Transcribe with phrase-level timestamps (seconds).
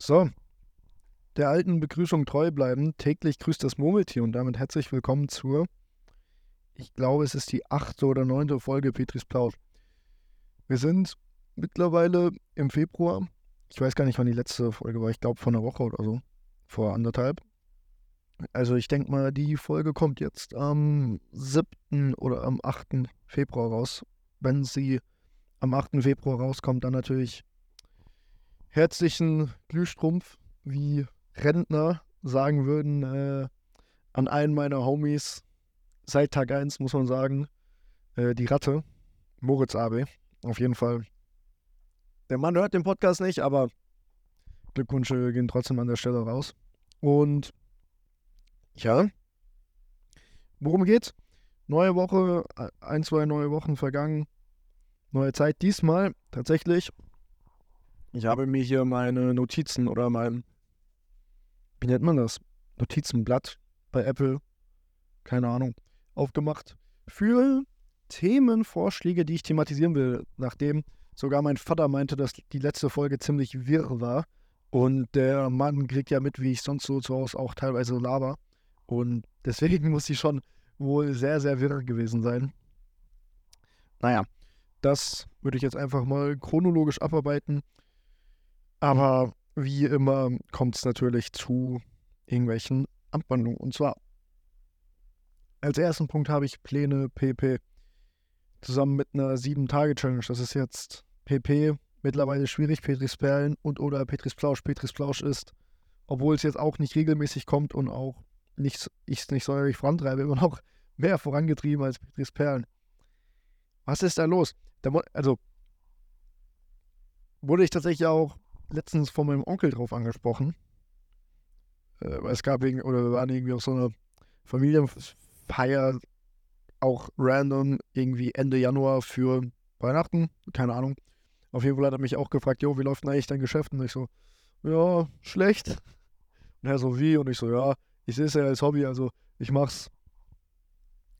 [0.00, 0.30] So,
[1.36, 2.96] der alten Begrüßung treu bleiben.
[2.98, 5.66] Täglich grüßt das Murmeltier und damit herzlich willkommen zur,
[6.74, 9.54] ich glaube, es ist die achte oder neunte Folge Petris Plausch.
[10.68, 11.14] Wir sind
[11.56, 13.26] mittlerweile im Februar.
[13.70, 15.10] Ich weiß gar nicht, wann die letzte Folge war.
[15.10, 16.20] Ich glaube, vor einer Woche oder so.
[16.68, 17.40] Vor anderthalb.
[18.52, 22.14] Also, ich denke mal, die Folge kommt jetzt am 7.
[22.14, 23.08] oder am 8.
[23.26, 24.06] Februar raus.
[24.38, 25.00] Wenn sie
[25.58, 26.00] am 8.
[26.02, 27.42] Februar rauskommt, dann natürlich
[28.70, 33.48] herzlichen Glühstrumpf, wie Rentner sagen würden, äh,
[34.12, 35.42] an einen meiner Homies
[36.06, 37.48] seit Tag 1, muss man sagen,
[38.16, 38.82] äh, die Ratte,
[39.40, 40.04] Moritz Abe.
[40.44, 41.04] Auf jeden Fall.
[42.30, 43.68] Der Mann hört den Podcast nicht, aber
[44.74, 46.54] Glückwünsche gehen trotzdem an der Stelle raus.
[47.00, 47.52] Und
[48.76, 49.08] ja,
[50.60, 51.14] worum geht's?
[51.66, 52.44] Neue Woche,
[52.80, 54.26] ein, zwei neue Wochen vergangen,
[55.10, 55.60] neue Zeit.
[55.62, 56.90] Diesmal tatsächlich
[58.18, 60.42] ich habe mir hier meine Notizen oder mein,
[61.80, 62.40] wie nennt man das?
[62.76, 63.58] Notizenblatt
[63.92, 64.38] bei Apple,
[65.22, 65.74] keine Ahnung,
[66.16, 67.62] aufgemacht für
[68.08, 70.82] Themenvorschläge, die ich thematisieren will, nachdem
[71.14, 74.24] sogar mein Vater meinte, dass die letzte Folge ziemlich wirr war.
[74.70, 78.36] Und der Mann kriegt ja mit, wie ich sonst so zu Hause auch teilweise laber.
[78.86, 80.40] Und deswegen muss sie schon
[80.78, 82.52] wohl sehr, sehr wirr gewesen sein.
[84.00, 84.24] Naja,
[84.80, 87.62] das würde ich jetzt einfach mal chronologisch abarbeiten.
[88.80, 91.80] Aber wie immer kommt es natürlich zu
[92.26, 93.56] irgendwelchen Abwandlungen.
[93.58, 93.96] Und zwar
[95.60, 97.58] als ersten Punkt habe ich Pläne PP
[98.60, 100.24] zusammen mit einer 7-Tage-Challenge.
[100.26, 104.62] Das ist jetzt PP, mittlerweile schwierig, Petris Perlen und oder Petris Plausch.
[104.62, 105.52] Petris Plausch ist,
[106.06, 108.22] obwohl es jetzt auch nicht regelmäßig kommt und auch
[108.56, 110.60] nicht, ich es nicht säuerlich vorantreibe, immer noch
[110.96, 112.66] mehr vorangetrieben als Petris Perlen.
[113.84, 114.54] Was ist da los?
[114.82, 115.38] Da, also
[117.40, 118.36] wurde ich tatsächlich auch
[118.70, 120.54] letztens von meinem Onkel drauf angesprochen.
[122.00, 123.90] Äh, es gab irgendwie, oder wir waren irgendwie auf so einer
[124.44, 125.98] Familienfeier,
[126.80, 129.42] auch random, irgendwie Ende Januar für
[129.80, 130.94] Weihnachten, keine Ahnung.
[131.50, 133.72] Auf jeden Fall hat er mich auch gefragt, jo, wie läuft denn eigentlich dein Geschäft?
[133.72, 134.08] Und ich so,
[134.62, 135.78] ja, schlecht.
[136.62, 137.16] Und er so, wie?
[137.16, 137.74] Und ich so, ja,
[138.06, 139.90] ich sehe es ja als Hobby, also ich mach's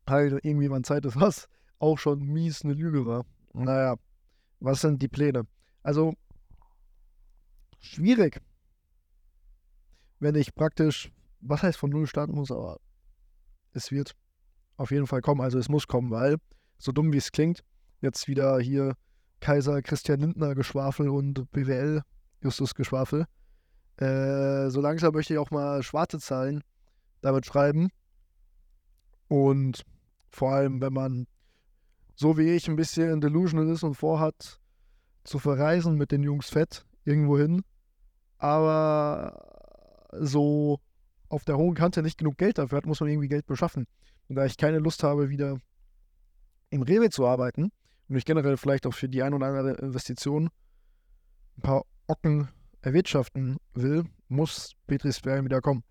[0.08, 1.48] halt irgendwie, wann Zeit ist, was
[1.78, 3.25] auch schon mies eine Lüge war.
[3.53, 3.97] Naja,
[4.60, 5.44] was sind die Pläne?
[5.82, 6.14] Also,
[7.80, 8.40] schwierig.
[10.20, 12.80] Wenn ich praktisch, was heißt von Null starten muss, aber
[13.72, 14.14] es wird
[14.76, 15.40] auf jeden Fall kommen.
[15.40, 16.36] Also es muss kommen, weil,
[16.78, 17.64] so dumm wie es klingt,
[18.00, 18.94] jetzt wieder hier
[19.40, 22.02] Kaiser Christian Lindner Geschwafel und BWL
[22.42, 23.26] Justus Geschwafel.
[23.96, 26.62] Äh, so langsam möchte ich auch mal schwarze Zahlen
[27.20, 27.90] damit schreiben.
[29.28, 29.84] Und
[30.30, 31.26] vor allem, wenn man
[32.14, 34.60] so wie ich ein bisschen delusional ist und vorhat,
[35.24, 37.62] zu verreisen mit den Jungs fett irgendwo hin,
[38.36, 40.80] aber so
[41.28, 43.86] auf der hohen Kante nicht genug Geld dafür hat, muss man irgendwie Geld beschaffen.
[44.28, 45.58] Und da ich keine Lust habe, wieder
[46.70, 47.70] im Rewe zu arbeiten
[48.08, 50.50] und ich generell vielleicht auch für die ein oder andere Investition
[51.56, 52.48] ein paar Ocken
[52.82, 55.82] erwirtschaften will, muss Petris Bergen wieder kommen.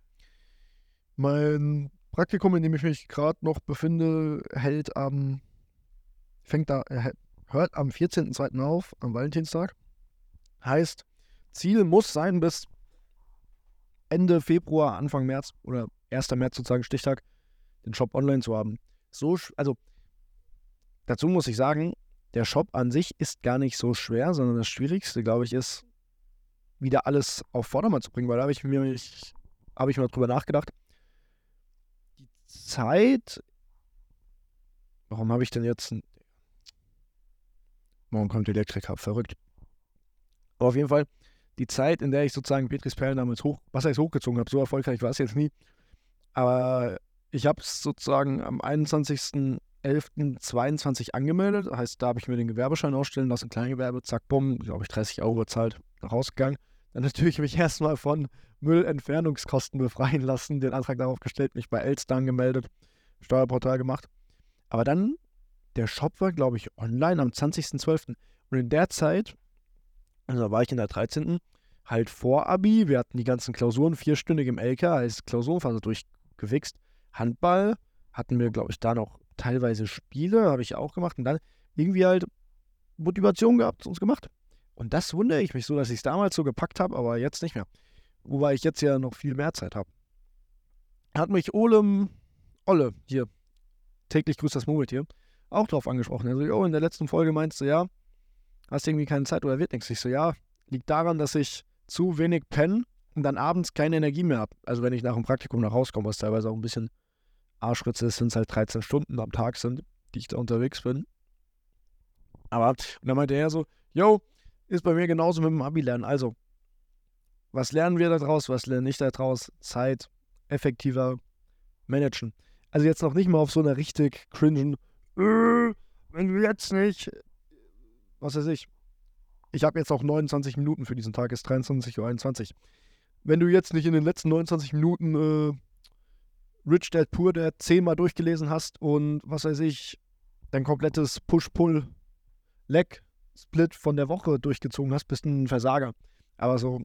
[1.16, 5.41] Mein Praktikum, in dem ich mich gerade noch befinde, hält am,
[6.44, 6.84] fängt da,
[7.47, 8.59] hört am 14.02.
[8.59, 9.75] auf, am Valentinstag.
[10.63, 11.06] Heißt,
[11.51, 12.68] Ziel muss sein, bis
[14.09, 16.31] Ende Februar, Anfang März oder 1.
[16.31, 17.23] März sozusagen Stichtag,
[17.85, 18.79] den Shop online zu haben.
[19.12, 19.75] So, also
[21.06, 21.94] dazu muss ich sagen,
[22.34, 25.84] der Shop an sich ist gar nicht so schwer, sondern das Schwierigste, glaube ich, ist,
[26.79, 28.96] wieder alles auf Vordermann zu bringen, weil da habe ich mir
[29.75, 30.72] habe ich mal drüber nachgedacht.
[32.19, 33.44] Die Zeit.
[35.09, 35.94] Warum habe ich denn jetzt.
[38.09, 39.35] Morgen kommt Elektriker, verrückt.
[40.57, 41.06] Aber auf jeden Fall,
[41.59, 44.59] die Zeit, in der ich sozusagen Petris Perlen damals hoch, was heißt hochgezogen habe, so
[44.59, 45.51] erfolgreich war es jetzt nie.
[46.34, 46.97] Aber
[47.31, 51.67] ich habe es sozusagen am 21.11.22 angemeldet.
[51.67, 54.90] Das heißt, da habe ich mir den Gewerbeschein ausstellen lassen, Kleingewerbe, zack, bumm, glaube ich,
[54.90, 56.57] 30 Euro bezahlt, rausgegangen.
[56.94, 58.28] Dann natürlich mich erstmal von
[58.59, 62.67] Müllentfernungskosten befreien lassen, den Antrag darauf gestellt, mich bei Elster angemeldet,
[63.22, 64.09] Steuerportal gemacht.
[64.70, 65.16] Aber dann,
[65.76, 68.16] der Shop war, glaube ich, online am 20.12.
[68.49, 69.35] Und in der Zeit
[70.28, 71.40] also da war ich in der 13.
[71.85, 72.88] halt vor Abi.
[72.88, 76.76] Wir hatten die ganzen Klausuren vierstündig im LK als Klausurenphase durchgewichst.
[77.14, 77.76] Handball
[78.12, 81.18] hatten wir, glaube ich, da noch teilweise Spiele, habe ich auch gemacht.
[81.18, 81.40] Und dann
[81.76, 82.26] irgendwie halt
[82.97, 84.29] Motivation gehabt, uns gemacht.
[84.76, 87.41] Und das wundere ich mich so, dass ich es damals so gepackt habe, aber jetzt
[87.41, 87.66] nicht mehr.
[88.24, 89.90] Wobei ich jetzt ja noch viel mehr Zeit habe.
[91.16, 92.09] Hat mich Olem,
[92.66, 93.28] Olle, hier,
[94.09, 95.06] täglich grüßt das Murmeltier,
[95.50, 96.28] auch drauf angesprochen.
[96.28, 97.85] Also, oh, in der letzten Folge meinst du, ja,
[98.69, 99.90] hast irgendwie keine Zeit oder wird nichts.
[99.90, 100.34] Ich so, ja,
[100.69, 102.85] liegt daran, dass ich zu wenig pennen
[103.16, 104.55] und dann abends keine Energie mehr habe.
[104.66, 106.90] Also wenn ich nach dem Praktikum nach Hause komme, was teilweise auch ein bisschen
[107.59, 109.84] Arschritze ist, sind es halt 13 Stunden am Tag sind,
[110.14, 111.05] die ich da unterwegs bin.
[112.49, 114.22] Aber, und dann meinte er so, yo,
[114.67, 116.03] ist bei mir genauso mit dem Abi-Lernen.
[116.03, 116.35] Also,
[117.52, 119.52] was lernen wir da draus, was lernen ich da draus?
[119.59, 120.09] Zeit
[120.49, 121.17] effektiver
[121.87, 122.34] managen.
[122.72, 124.75] Also jetzt noch nicht mal auf so einer richtig cringen,
[125.17, 125.73] äh,
[126.11, 127.09] wenn du jetzt nicht,
[128.19, 128.67] was weiß ich,
[129.52, 132.58] ich habe jetzt auch 29 Minuten für diesen Tag, ist 23.21 Uhr.
[133.23, 135.53] Wenn du jetzt nicht in den letzten 29 Minuten äh,
[136.69, 139.97] Rich Dad Poor Dad zehnmal durchgelesen hast und was weiß ich,
[140.52, 145.93] dein komplettes Push-Pull-Leg-Split von der Woche durchgezogen hast, bist du ein Versager.
[146.37, 146.81] Aber so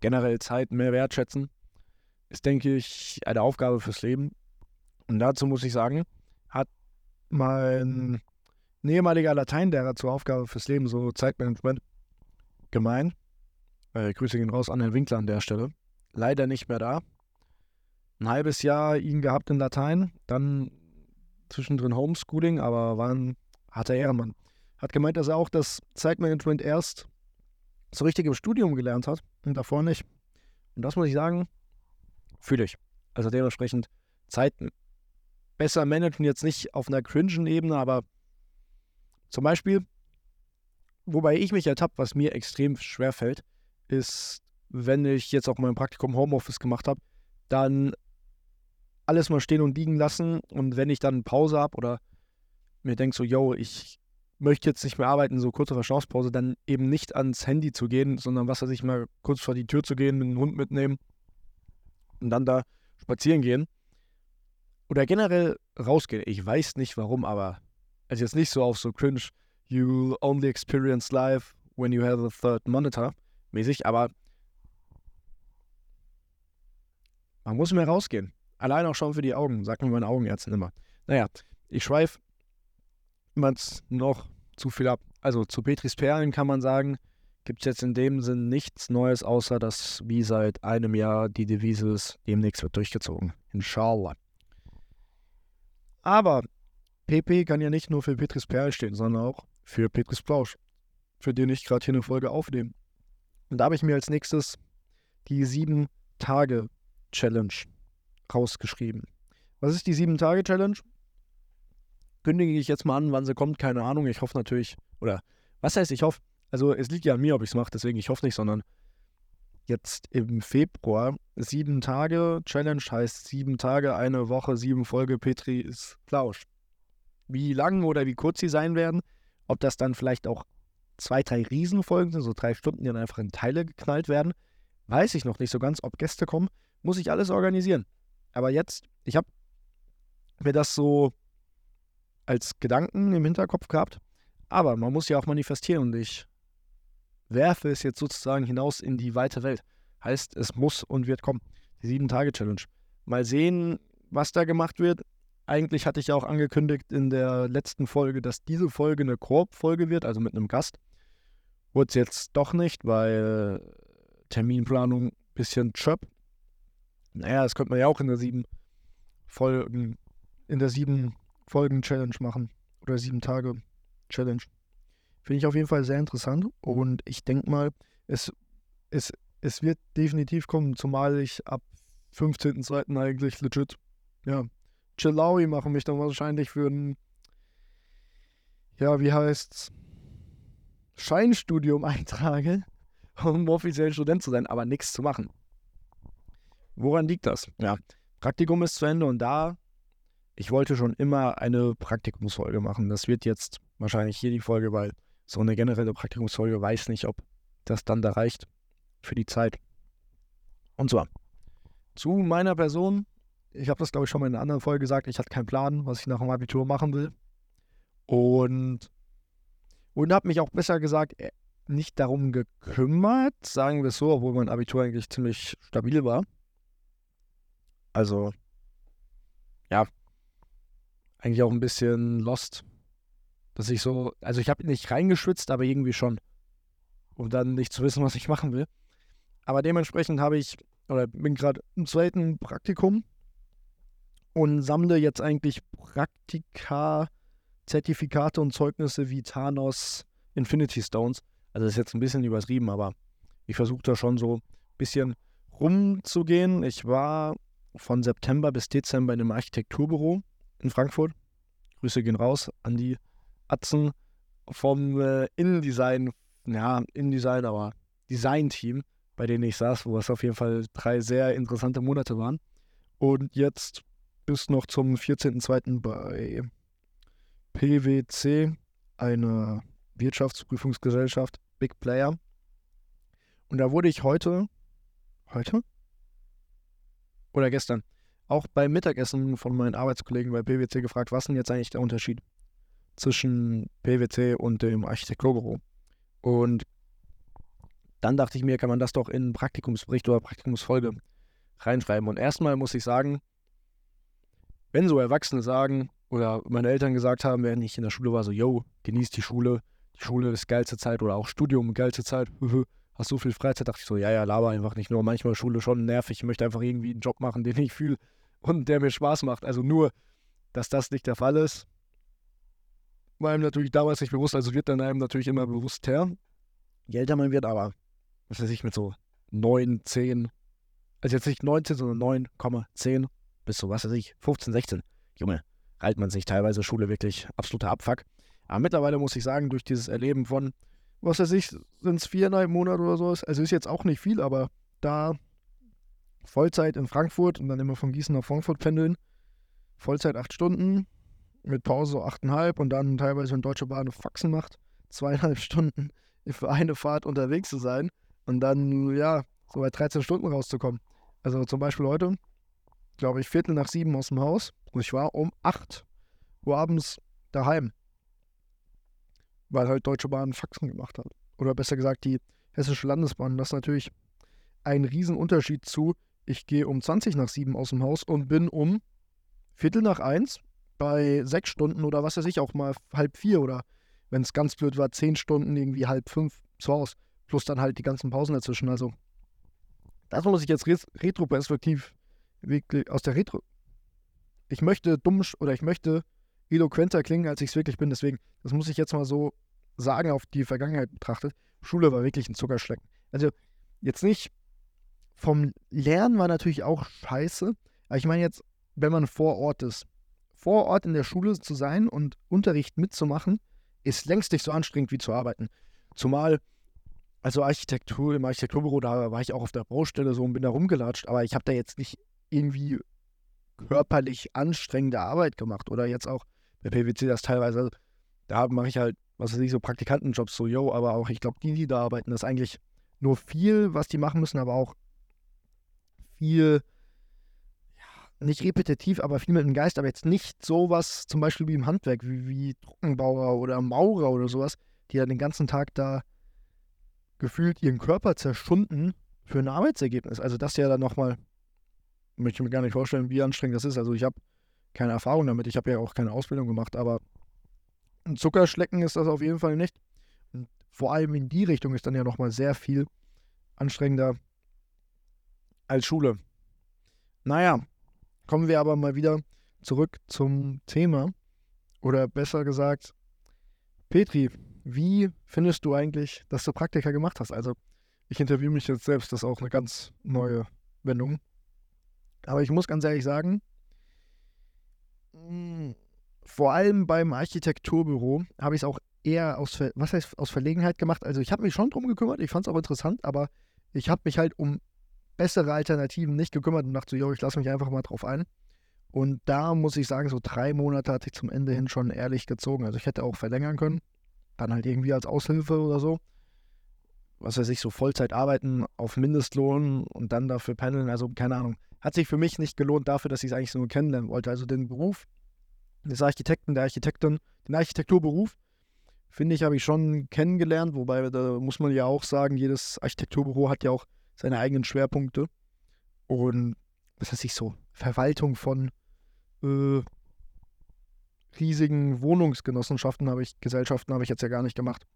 [0.00, 1.50] generell Zeit mehr wertschätzen,
[2.28, 4.32] ist, denke ich, eine Aufgabe fürs Leben.
[5.08, 6.04] Und dazu muss ich sagen,
[6.48, 6.68] hat
[7.28, 8.22] mein
[8.88, 11.80] ehemaliger Lateinlehrer zur Aufgabe fürs Leben, so Zeitmanagement,
[12.70, 13.14] gemeint.
[13.94, 15.70] Äh, Grüße gehen raus an Herrn Winkler an der Stelle.
[16.12, 17.00] Leider nicht mehr da.
[18.20, 20.70] Ein halbes Jahr ihn gehabt in Latein, dann
[21.48, 23.36] zwischendrin Homeschooling, aber war ein
[23.70, 24.34] harter Ehrenmann.
[24.78, 27.06] Hat gemeint, dass er auch das Zeitmanagement erst
[27.94, 30.04] so richtig im Studium gelernt hat und davor nicht.
[30.74, 31.48] Und das muss ich sagen,
[32.40, 32.76] fühle ich.
[33.14, 33.88] Also dementsprechend
[34.28, 34.54] Zeit
[35.56, 38.02] besser managen, jetzt nicht auf einer cringen Ebene, aber
[39.30, 39.84] zum Beispiel,
[41.04, 43.42] wobei ich mich ertappt, was mir extrem schwer fällt,
[43.88, 47.00] ist, wenn ich jetzt auch mein Praktikum Homeoffice gemacht habe,
[47.48, 47.92] dann
[49.06, 52.00] alles mal stehen und liegen lassen und wenn ich dann Pause habe oder
[52.82, 53.98] mir denke so, yo, ich
[54.38, 58.18] möchte jetzt nicht mehr arbeiten, so kurze Verschnaufspause, dann eben nicht ans Handy zu gehen,
[58.18, 60.98] sondern was weiß ich mal kurz vor die Tür zu gehen, dem Hund mitnehmen
[62.20, 62.62] und dann da
[62.98, 63.66] spazieren gehen.
[64.88, 66.22] Oder generell rausgehen.
[66.26, 67.60] Ich weiß nicht warum, aber
[68.08, 69.28] also jetzt nicht so auf so cringe,
[69.68, 73.12] you only experience life when you have a third monitor
[73.56, 74.10] mäßig, aber
[77.44, 78.32] man muss mehr rausgehen.
[78.58, 80.72] Allein auch schon für die Augen, sagt mir meine Augenärztin immer.
[81.06, 81.26] Naja,
[81.68, 82.18] ich schweife
[83.34, 85.00] jemand noch zu viel ab.
[85.20, 86.96] Also zu Petris Perlen kann man sagen,
[87.44, 91.46] gibt es jetzt in dem Sinn nichts Neues, außer dass wie seit einem Jahr die
[91.46, 93.32] Devise ist, demnächst wird durchgezogen.
[93.52, 94.14] Inshallah.
[96.02, 96.42] Aber
[97.06, 100.56] PP kann ja nicht nur für Petris Perl stehen, sondern auch für Petris Plausch,
[101.20, 102.72] für den ich gerade hier eine Folge aufnehme.
[103.48, 104.58] Und da habe ich mir als nächstes
[105.28, 107.54] die 7-Tage-Challenge
[108.34, 109.02] rausgeschrieben.
[109.60, 110.76] Was ist die 7-Tage-Challenge?
[112.24, 114.08] Kündige ich jetzt mal an, wann sie kommt, keine Ahnung.
[114.08, 115.20] Ich hoffe natürlich, oder
[115.60, 116.20] was heißt ich hoffe?
[116.50, 118.62] Also es liegt ja an mir, ob ich es mache, deswegen ich hoffe nicht, sondern
[119.66, 125.98] jetzt im Februar sieben Tage Challenge heißt sieben Tage, eine Woche, sieben Folge Petri ist
[126.06, 126.42] Plausch.
[127.28, 129.00] Wie lang oder wie kurz sie sein werden,
[129.48, 130.44] ob das dann vielleicht auch
[130.96, 134.32] zwei, drei Riesenfolgen sind, so drei Stunden, die dann einfach in Teile geknallt werden,
[134.86, 135.80] weiß ich noch nicht so ganz.
[135.82, 136.48] Ob Gäste kommen,
[136.82, 137.84] muss ich alles organisieren.
[138.32, 139.26] Aber jetzt, ich habe
[140.40, 141.12] mir das so
[142.26, 143.98] als Gedanken im Hinterkopf gehabt,
[144.48, 146.26] aber man muss ja auch manifestieren und ich
[147.28, 149.62] werfe es jetzt sozusagen hinaus in die weite Welt.
[150.04, 151.40] Heißt, es muss und wird kommen.
[151.82, 152.62] Die Sieben-Tage-Challenge.
[153.04, 153.78] Mal sehen,
[154.10, 155.02] was da gemacht wird.
[155.46, 159.88] Eigentlich hatte ich ja auch angekündigt in der letzten Folge, dass diese Folge eine Koop-Folge
[159.88, 160.78] wird, also mit einem Gast.
[161.72, 163.60] Wurde es jetzt doch nicht, weil
[164.28, 166.00] Terminplanung ein bisschen chöp.
[167.12, 168.44] Naja, das könnte man ja auch in der sieben
[169.26, 169.98] Folgen,
[170.48, 171.14] in der sieben
[171.46, 172.50] Folgen Challenge machen.
[172.80, 173.54] Oder sieben Tage
[174.08, 174.42] Challenge.
[175.22, 177.70] Finde ich auf jeden Fall sehr interessant und ich denke mal,
[178.06, 178.32] es,
[178.90, 181.62] es, es wird definitiv kommen, zumal ich ab
[182.14, 182.98] 15.02.
[183.00, 183.76] eigentlich legit,
[184.24, 184.44] ja,
[184.96, 186.96] Chillaui machen mich dann wahrscheinlich für ein,
[188.78, 189.72] ja, wie heißt's,
[190.96, 192.64] Scheinstudium eintrage,
[193.22, 195.30] um offiziell Student zu sein, aber nichts zu machen.
[196.74, 197.50] Woran liegt das?
[197.58, 197.76] Ja,
[198.20, 199.56] Praktikum ist zu Ende und da,
[200.34, 202.88] ich wollte schon immer eine Praktikumsfolge machen.
[202.88, 204.92] Das wird jetzt wahrscheinlich hier die Folge, weil
[205.24, 207.16] so eine generelle Praktikumsfolge weiß nicht, ob
[207.64, 208.46] das dann da reicht
[209.02, 209.58] für die Zeit.
[210.76, 211.08] Und zwar
[211.94, 213.06] zu meiner Person.
[213.56, 215.08] Ich habe das, glaube ich, schon mal in einer anderen Folge gesagt.
[215.08, 217.12] Ich hatte keinen Plan, was ich nach dem Abitur machen will.
[218.06, 218.90] Und,
[219.94, 221.30] und habe mich auch besser gesagt äh,
[221.66, 226.22] nicht darum gekümmert, sagen wir es so, obwohl mein Abitur eigentlich ziemlich stabil war.
[227.92, 228.32] Also,
[229.70, 229.86] ja,
[231.18, 232.64] eigentlich auch ein bisschen lost
[233.56, 236.20] dass ich so, also ich habe nicht reingeschwitzt, aber irgendwie schon.
[237.14, 238.66] Um dann nicht zu wissen, was ich machen will.
[239.46, 240.58] Aber dementsprechend habe ich,
[240.88, 243.02] oder bin gerade im zweiten Praktikum
[244.36, 247.08] und sammle jetzt eigentlich Praktika,
[247.64, 251.20] Zertifikate und Zeugnisse wie Thanos Infinity Stones.
[251.54, 252.92] Also das ist jetzt ein bisschen übertrieben, aber
[253.46, 254.42] ich versuche da schon so ein
[254.76, 255.14] bisschen
[255.58, 256.64] rumzugehen.
[256.64, 257.34] Ich war
[257.76, 260.20] von September bis Dezember in einem Architekturbüro
[260.58, 261.12] in Frankfurt.
[261.80, 262.98] Grüße gehen raus an die
[263.48, 263.92] Atzen
[264.50, 266.10] vom äh, Innendesign,
[266.46, 267.72] ja, Innendesign, aber
[268.10, 268.82] Design-Team,
[269.16, 272.38] bei denen ich saß, wo es auf jeden Fall drei sehr interessante Monate waren.
[272.98, 273.82] Und jetzt
[274.26, 275.80] bis noch zum 14.02.
[275.80, 276.42] bei
[277.52, 278.52] PwC,
[278.96, 279.62] eine
[279.94, 282.18] Wirtschaftsprüfungsgesellschaft, Big Player.
[283.48, 284.46] Und da wurde ich heute,
[285.32, 285.62] heute?
[287.32, 287.82] Oder gestern,
[288.28, 292.20] auch beim Mittagessen von meinen Arbeitskollegen bei PwC gefragt, was denn jetzt eigentlich der Unterschied
[292.96, 295.58] zwischen PwC und dem Architekturbüro.
[296.20, 296.64] Und
[298.00, 300.90] dann dachte ich mir, kann man das doch in Praktikumsbericht oder Praktikumsfolge
[301.60, 302.08] reinschreiben.
[302.08, 303.20] Und erstmal muss ich sagen,
[304.72, 308.24] wenn so Erwachsene sagen oder meine Eltern gesagt haben, während ich in der Schule war,
[308.24, 309.62] so, yo, genieß die Schule,
[309.94, 312.28] die Schule ist geilste Zeit oder auch Studium geilste Zeit,
[312.94, 315.02] hast so viel Freizeit, dachte ich so, ja, ja, laber einfach nicht nur.
[315.02, 317.96] Manchmal Schule schon nervig, ich möchte einfach irgendwie einen Job machen, den ich fühle
[318.40, 319.44] und der mir Spaß macht.
[319.44, 319.90] Also nur,
[320.52, 321.66] dass das nicht der Fall ist,
[323.18, 326.10] war einem natürlich damals nicht bewusst, also wird dann einem natürlich immer bewusster,
[326.86, 327.72] je älter man wird, aber
[328.28, 328.92] was weiß ich, mit so
[329.30, 330.30] 9, 10,
[331.00, 333.06] also jetzt nicht 19, sondern 9,10
[333.46, 334.82] bis so, was weiß ich, 15, 16.
[335.14, 335.40] Junge,
[335.80, 338.04] reilt man sich teilweise Schule wirklich absoluter Abfuck.
[338.46, 340.52] Aber mittlerweile muss ich sagen, durch dieses Erleben von,
[341.00, 344.20] was weiß ich, sind es viereinhalb Monate oder so, also ist jetzt auch nicht viel,
[344.20, 344.50] aber
[344.80, 345.14] da
[346.24, 348.96] Vollzeit in Frankfurt und dann immer von Gießen nach Frankfurt pendeln,
[349.78, 350.86] Vollzeit acht Stunden,
[351.42, 354.58] mit Pause so achteinhalb und dann teilweise, wenn Deutsche Bahn Faxen macht,
[354.90, 355.90] zweieinhalb Stunden
[356.26, 357.88] für eine Fahrt unterwegs zu sein
[358.24, 359.22] und dann, ja,
[359.52, 360.80] so bei 13 Stunden rauszukommen.
[361.22, 362.16] Also zum Beispiel heute,
[362.96, 365.84] glaube ich, Viertel nach sieben aus dem Haus und ich war um acht
[366.44, 367.00] Uhr abends
[367.32, 367.72] daheim,
[369.48, 371.06] weil halt Deutsche Bahn Faxen gemacht hat.
[371.38, 372.18] Oder besser gesagt, die
[372.52, 373.36] Hessische Landesbahn.
[373.36, 373.90] Das ist natürlich
[374.64, 378.80] ein Riesenunterschied zu, ich gehe um 20 nach sieben aus dem Haus und bin um
[379.54, 380.40] Viertel nach eins
[380.78, 383.62] bei sechs Stunden oder was weiß ich auch mal halb vier oder
[384.10, 386.94] wenn es ganz blöd war, zehn Stunden irgendwie halb fünf zu Hause.
[387.26, 388.68] Plus dann halt die ganzen Pausen dazwischen.
[388.68, 388.92] Also,
[390.08, 391.92] das muss ich jetzt retroperspektiv
[392.46, 393.42] wirklich aus der Retro.
[394.48, 396.02] Ich möchte dumm oder ich möchte
[396.50, 397.90] eloquenter klingen, als ich es wirklich bin.
[397.90, 399.32] Deswegen, das muss ich jetzt mal so
[399.76, 401.34] sagen, auf die Vergangenheit betrachtet.
[401.62, 402.86] Schule war wirklich ein Zuckerschlecken.
[403.10, 403.30] Also,
[403.80, 404.32] jetzt nicht
[405.14, 407.52] vom Lernen war natürlich auch scheiße.
[407.88, 408.42] Aber ich meine jetzt,
[408.74, 409.86] wenn man vor Ort ist,
[410.34, 413.40] vor Ort in der Schule zu sein und Unterricht mitzumachen,
[413.84, 415.48] ist längst nicht so anstrengend wie zu arbeiten.
[415.94, 416.40] Zumal,
[417.22, 420.50] also Architektur, im Architekturbüro, da war ich auch auf der Baustelle so und bin da
[420.50, 421.98] rumgelatscht, aber ich habe da jetzt nicht
[422.30, 422.78] irgendwie
[423.56, 426.24] körperlich anstrengende Arbeit gemacht oder jetzt auch
[426.62, 427.70] bei PwC das teilweise,
[428.26, 431.38] da mache ich halt, was weiß ich, so Praktikantenjobs, so, yo, aber auch, ich glaube,
[431.42, 432.58] die, die da arbeiten, das ist eigentlich
[433.00, 434.74] nur viel, was die machen müssen, aber auch
[436.18, 436.62] viel
[438.20, 441.66] nicht repetitiv, aber viel mit dem Geist, aber jetzt nicht sowas, zum Beispiel wie im
[441.66, 444.54] Handwerk, wie, wie Trockenbauer oder Maurer oder sowas,
[444.90, 446.02] die ja den ganzen Tag da
[447.18, 450.20] gefühlt ihren Körper zerschunden für ein Arbeitsergebnis.
[450.20, 451.16] Also das ja dann nochmal,
[452.16, 453.78] möchte ich mir gar nicht vorstellen, wie anstrengend das ist.
[453.78, 454.16] Also ich habe
[454.74, 457.00] keine Erfahrung damit, ich habe ja auch keine Ausbildung gemacht, aber
[458.04, 459.74] ein Zuckerschlecken ist das auf jeden Fall nicht.
[460.32, 462.86] Und vor allem in die Richtung ist dann ja nochmal sehr viel
[463.56, 464.16] anstrengender
[465.66, 466.18] als Schule.
[467.24, 467.60] Naja,
[468.26, 469.20] Kommen wir aber mal wieder
[469.62, 471.12] zurück zum Thema.
[471.80, 472.92] Oder besser gesagt,
[473.88, 474.30] Petri,
[474.64, 477.30] wie findest du eigentlich, dass du Praktika gemacht hast?
[477.30, 477.54] Also,
[478.08, 480.44] ich interviewe mich jetzt selbst, das ist auch eine ganz neue
[480.82, 481.20] Wendung.
[482.26, 483.40] Aber ich muss ganz ehrlich sagen,
[485.12, 485.70] mm,
[486.24, 491.04] vor allem beim Architekturbüro habe ich es auch eher aus, was heißt, aus Verlegenheit gemacht.
[491.04, 493.28] Also ich habe mich schon drum gekümmert, ich fand es auch interessant, aber
[493.72, 494.60] ich habe mich halt um
[495.16, 498.24] bessere Alternativen nicht gekümmert und dachte so, yo, ich lasse mich einfach mal drauf ein.
[498.90, 502.26] Und da muss ich sagen, so drei Monate hatte ich zum Ende hin schon ehrlich
[502.26, 502.64] gezogen.
[502.64, 503.80] Also ich hätte auch verlängern können.
[504.36, 505.98] Dann halt irgendwie als Aushilfe oder so.
[507.18, 510.88] Was weiß ich, so Vollzeit arbeiten auf Mindestlohn und dann dafür pendeln.
[510.88, 511.56] Also keine Ahnung.
[511.80, 514.30] Hat sich für mich nicht gelohnt dafür, dass ich es eigentlich so kennenlernen wollte.
[514.30, 515.06] Also den Beruf
[515.84, 518.36] des Architekten, der Architektin, den Architekturberuf,
[519.10, 520.74] finde ich, habe ich schon kennengelernt.
[520.74, 525.26] Wobei, da muss man ja auch sagen, jedes Architekturbüro hat ja auch seine eigenen Schwerpunkte.
[526.06, 526.56] Und
[526.98, 528.70] was weiß ich so, Verwaltung von
[529.42, 529.82] äh,
[531.38, 534.86] riesigen Wohnungsgenossenschaften habe ich, Gesellschaften habe ich jetzt ja gar nicht gemacht.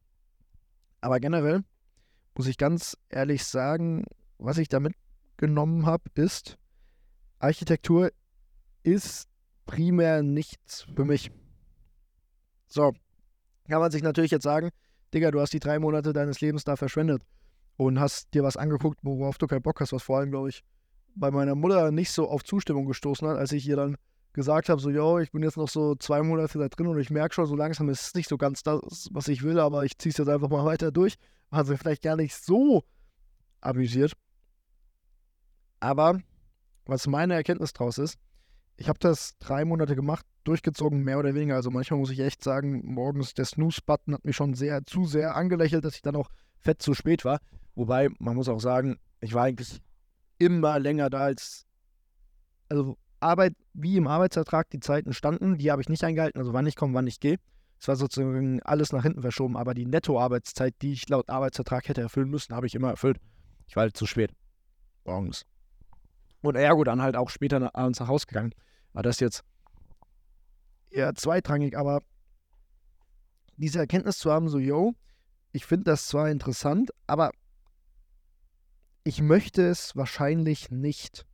[1.00, 1.62] Aber generell
[2.36, 4.04] muss ich ganz ehrlich sagen,
[4.38, 6.56] was ich da mitgenommen habe, ist,
[7.40, 8.12] Architektur
[8.82, 9.28] ist
[9.66, 11.30] primär nichts für mich.
[12.68, 12.92] So,
[13.68, 14.70] kann man sich natürlich jetzt sagen,
[15.12, 17.22] Digga, du hast die drei Monate deines Lebens da verschwendet.
[17.76, 20.62] und hast dir was angeguckt, worauf du keinen Bock hast, was vor allem, glaube ich,
[21.14, 23.96] bei meiner Mutter nicht so auf Zustimmung gestoßen hat, als ich ihr dann
[24.34, 27.08] gesagt habe, so, yo, ich bin jetzt noch so zwei Monate da drin und ich
[27.08, 29.96] merke schon, so langsam ist es nicht so ganz das, was ich will, aber ich
[29.96, 31.16] ziehe es jetzt einfach mal weiter durch.
[31.50, 32.84] Hat sie vielleicht gar nicht so
[33.62, 34.12] amüsiert.
[35.80, 36.20] Aber
[36.90, 38.18] was meine Erkenntnis draus ist,
[38.76, 41.54] ich habe das drei Monate gemacht, durchgezogen, mehr oder weniger.
[41.54, 45.36] Also manchmal muss ich echt sagen, morgens der Snooze-Button hat mich schon sehr, zu sehr
[45.36, 47.40] angelächelt, dass ich dann auch fett zu spät war.
[47.74, 49.80] Wobei, man muss auch sagen, ich war eigentlich
[50.38, 51.66] immer länger da als,
[52.70, 56.66] also Arbeit, wie im Arbeitsvertrag die Zeiten standen, die habe ich nicht eingehalten, also wann
[56.66, 57.36] ich komme, wann ich gehe.
[57.78, 62.00] Es war sozusagen alles nach hinten verschoben, aber die Nettoarbeitszeit, die ich laut Arbeitsvertrag hätte
[62.00, 63.18] erfüllen müssen, habe ich immer erfüllt.
[63.66, 64.32] Ich war halt zu spät.
[65.04, 65.44] Morgens.
[66.42, 68.54] Und ergo dann halt auch später abends nach Hause gegangen.
[68.92, 69.44] War das jetzt
[70.90, 72.00] eher zweitrangig, aber
[73.56, 74.94] diese Erkenntnis zu haben, so, yo,
[75.52, 77.30] ich finde das zwar interessant, aber
[79.04, 81.26] ich möchte es wahrscheinlich nicht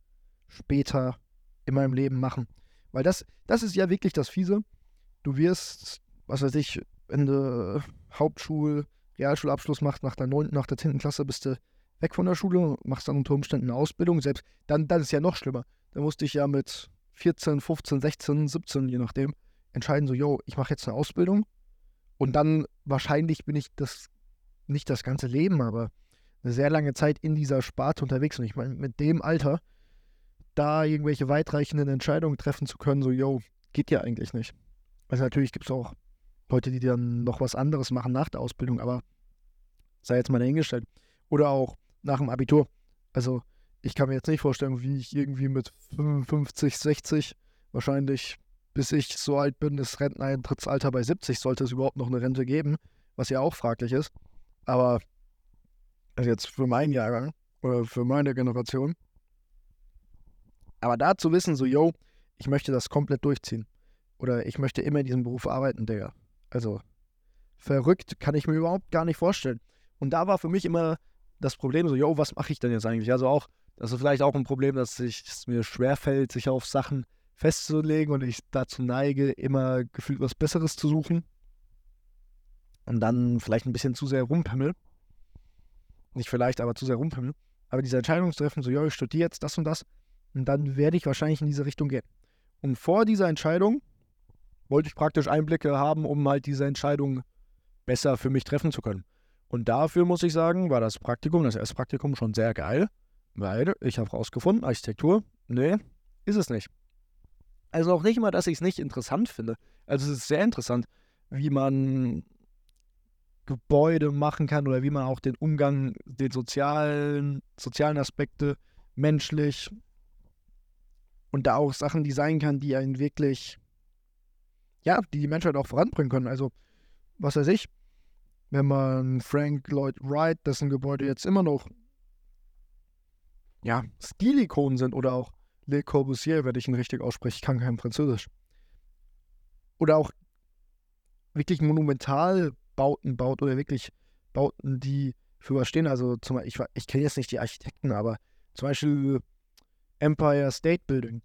[0.47, 1.17] später
[1.65, 2.47] in meinem Leben machen.
[2.91, 4.61] Weil das, das ist ja wirklich das Fiese.
[5.23, 7.81] Du wirst, was weiß ich, wenn du
[8.13, 8.85] Hauptschul-,
[9.17, 10.97] Realschulabschluss machst, nach der 9., nach der 10.
[10.99, 11.57] Klasse bist du
[11.99, 14.21] weg von der Schule, machst dann unter Umständen eine Ausbildung.
[14.21, 15.65] Selbst dann, dann ist ja noch schlimmer.
[15.91, 19.33] Da musste ich ja mit 14, 15, 16, 17, je nachdem,
[19.73, 21.45] entscheiden, so, yo, ich mache jetzt eine Ausbildung.
[22.17, 24.07] Und dann wahrscheinlich bin ich das,
[24.67, 25.91] nicht das ganze Leben, aber
[26.43, 28.37] eine sehr lange Zeit in dieser Sparte unterwegs.
[28.39, 29.59] Und ich meine, mit dem Alter
[30.55, 33.41] da irgendwelche weitreichenden Entscheidungen treffen zu können, so, yo,
[33.73, 34.53] geht ja eigentlich nicht.
[35.07, 35.93] Also natürlich gibt es auch
[36.49, 39.01] Leute, die dann noch was anderes machen nach der Ausbildung, aber
[40.01, 40.85] sei jetzt mal dahingestellt.
[41.29, 42.67] Oder auch nach dem Abitur.
[43.13, 43.41] Also
[43.81, 47.35] ich kann mir jetzt nicht vorstellen, wie ich irgendwie mit 55, 60
[47.71, 48.37] wahrscheinlich,
[48.73, 52.45] bis ich so alt bin, das Renteneintrittsalter bei 70 sollte es überhaupt noch eine Rente
[52.45, 52.75] geben,
[53.15, 54.11] was ja auch fraglich ist.
[54.65, 54.99] Aber
[56.15, 58.95] also jetzt für meinen Jahrgang oder für meine Generation
[60.81, 61.91] aber da zu wissen, so, yo,
[62.37, 63.65] ich möchte das komplett durchziehen.
[64.19, 66.13] Oder ich möchte immer in diesem Beruf arbeiten, Digga.
[66.49, 66.81] Also,
[67.57, 69.59] verrückt kann ich mir überhaupt gar nicht vorstellen.
[69.99, 70.97] Und da war für mich immer
[71.39, 73.11] das Problem, so, yo, was mache ich denn jetzt eigentlich?
[73.11, 77.05] Also auch, das ist vielleicht auch ein Problem, dass es mir schwerfällt, sich auf Sachen
[77.35, 81.23] festzulegen und ich dazu neige, immer gefühlt was Besseres zu suchen.
[82.85, 84.73] Und dann vielleicht ein bisschen zu sehr rumpimmel.
[86.13, 87.33] Nicht vielleicht, aber zu sehr rumpimmel.
[87.69, 89.85] Aber diese Entscheidung zu treffen, so, yo, ich studiere jetzt das und das,
[90.33, 92.03] und dann werde ich wahrscheinlich in diese Richtung gehen.
[92.61, 93.81] Und vor dieser Entscheidung
[94.69, 97.23] wollte ich praktisch Einblicke haben, um halt diese Entscheidung
[97.85, 99.03] besser für mich treffen zu können.
[99.47, 102.87] Und dafür muss ich sagen, war das Praktikum, das erste Praktikum schon sehr geil,
[103.35, 105.77] weil ich habe rausgefunden, Architektur, nee,
[106.25, 106.67] ist es nicht.
[107.71, 109.55] Also auch nicht mal, dass ich es nicht interessant finde.
[109.85, 110.85] Also es ist sehr interessant,
[111.29, 112.23] wie man
[113.45, 118.57] Gebäude machen kann oder wie man auch den Umgang, den sozialen, sozialen Aspekte
[118.95, 119.69] menschlich,
[121.31, 123.57] und da auch Sachen designen kann, die einen wirklich,
[124.83, 126.27] ja, die die Menschheit auch voranbringen können.
[126.27, 126.51] Also,
[127.17, 127.67] was weiß ich,
[128.49, 131.67] wenn man Frank Lloyd Wright, dessen Gebäude jetzt immer noch,
[133.63, 135.31] ja, Stilikonen sind oder auch
[135.65, 138.27] Le Corbusier, wenn ich ihn richtig ausspreche, ich kann kein Französisch.
[139.79, 140.11] Oder auch
[141.33, 143.91] wirklich Monumentalbauten baut oder wirklich
[144.33, 145.87] Bauten, die für was stehen.
[145.87, 148.17] Also zum Beispiel, ich, ich kenne jetzt nicht die Architekten, aber
[148.53, 149.19] zum Beispiel
[149.99, 151.21] Empire State Building.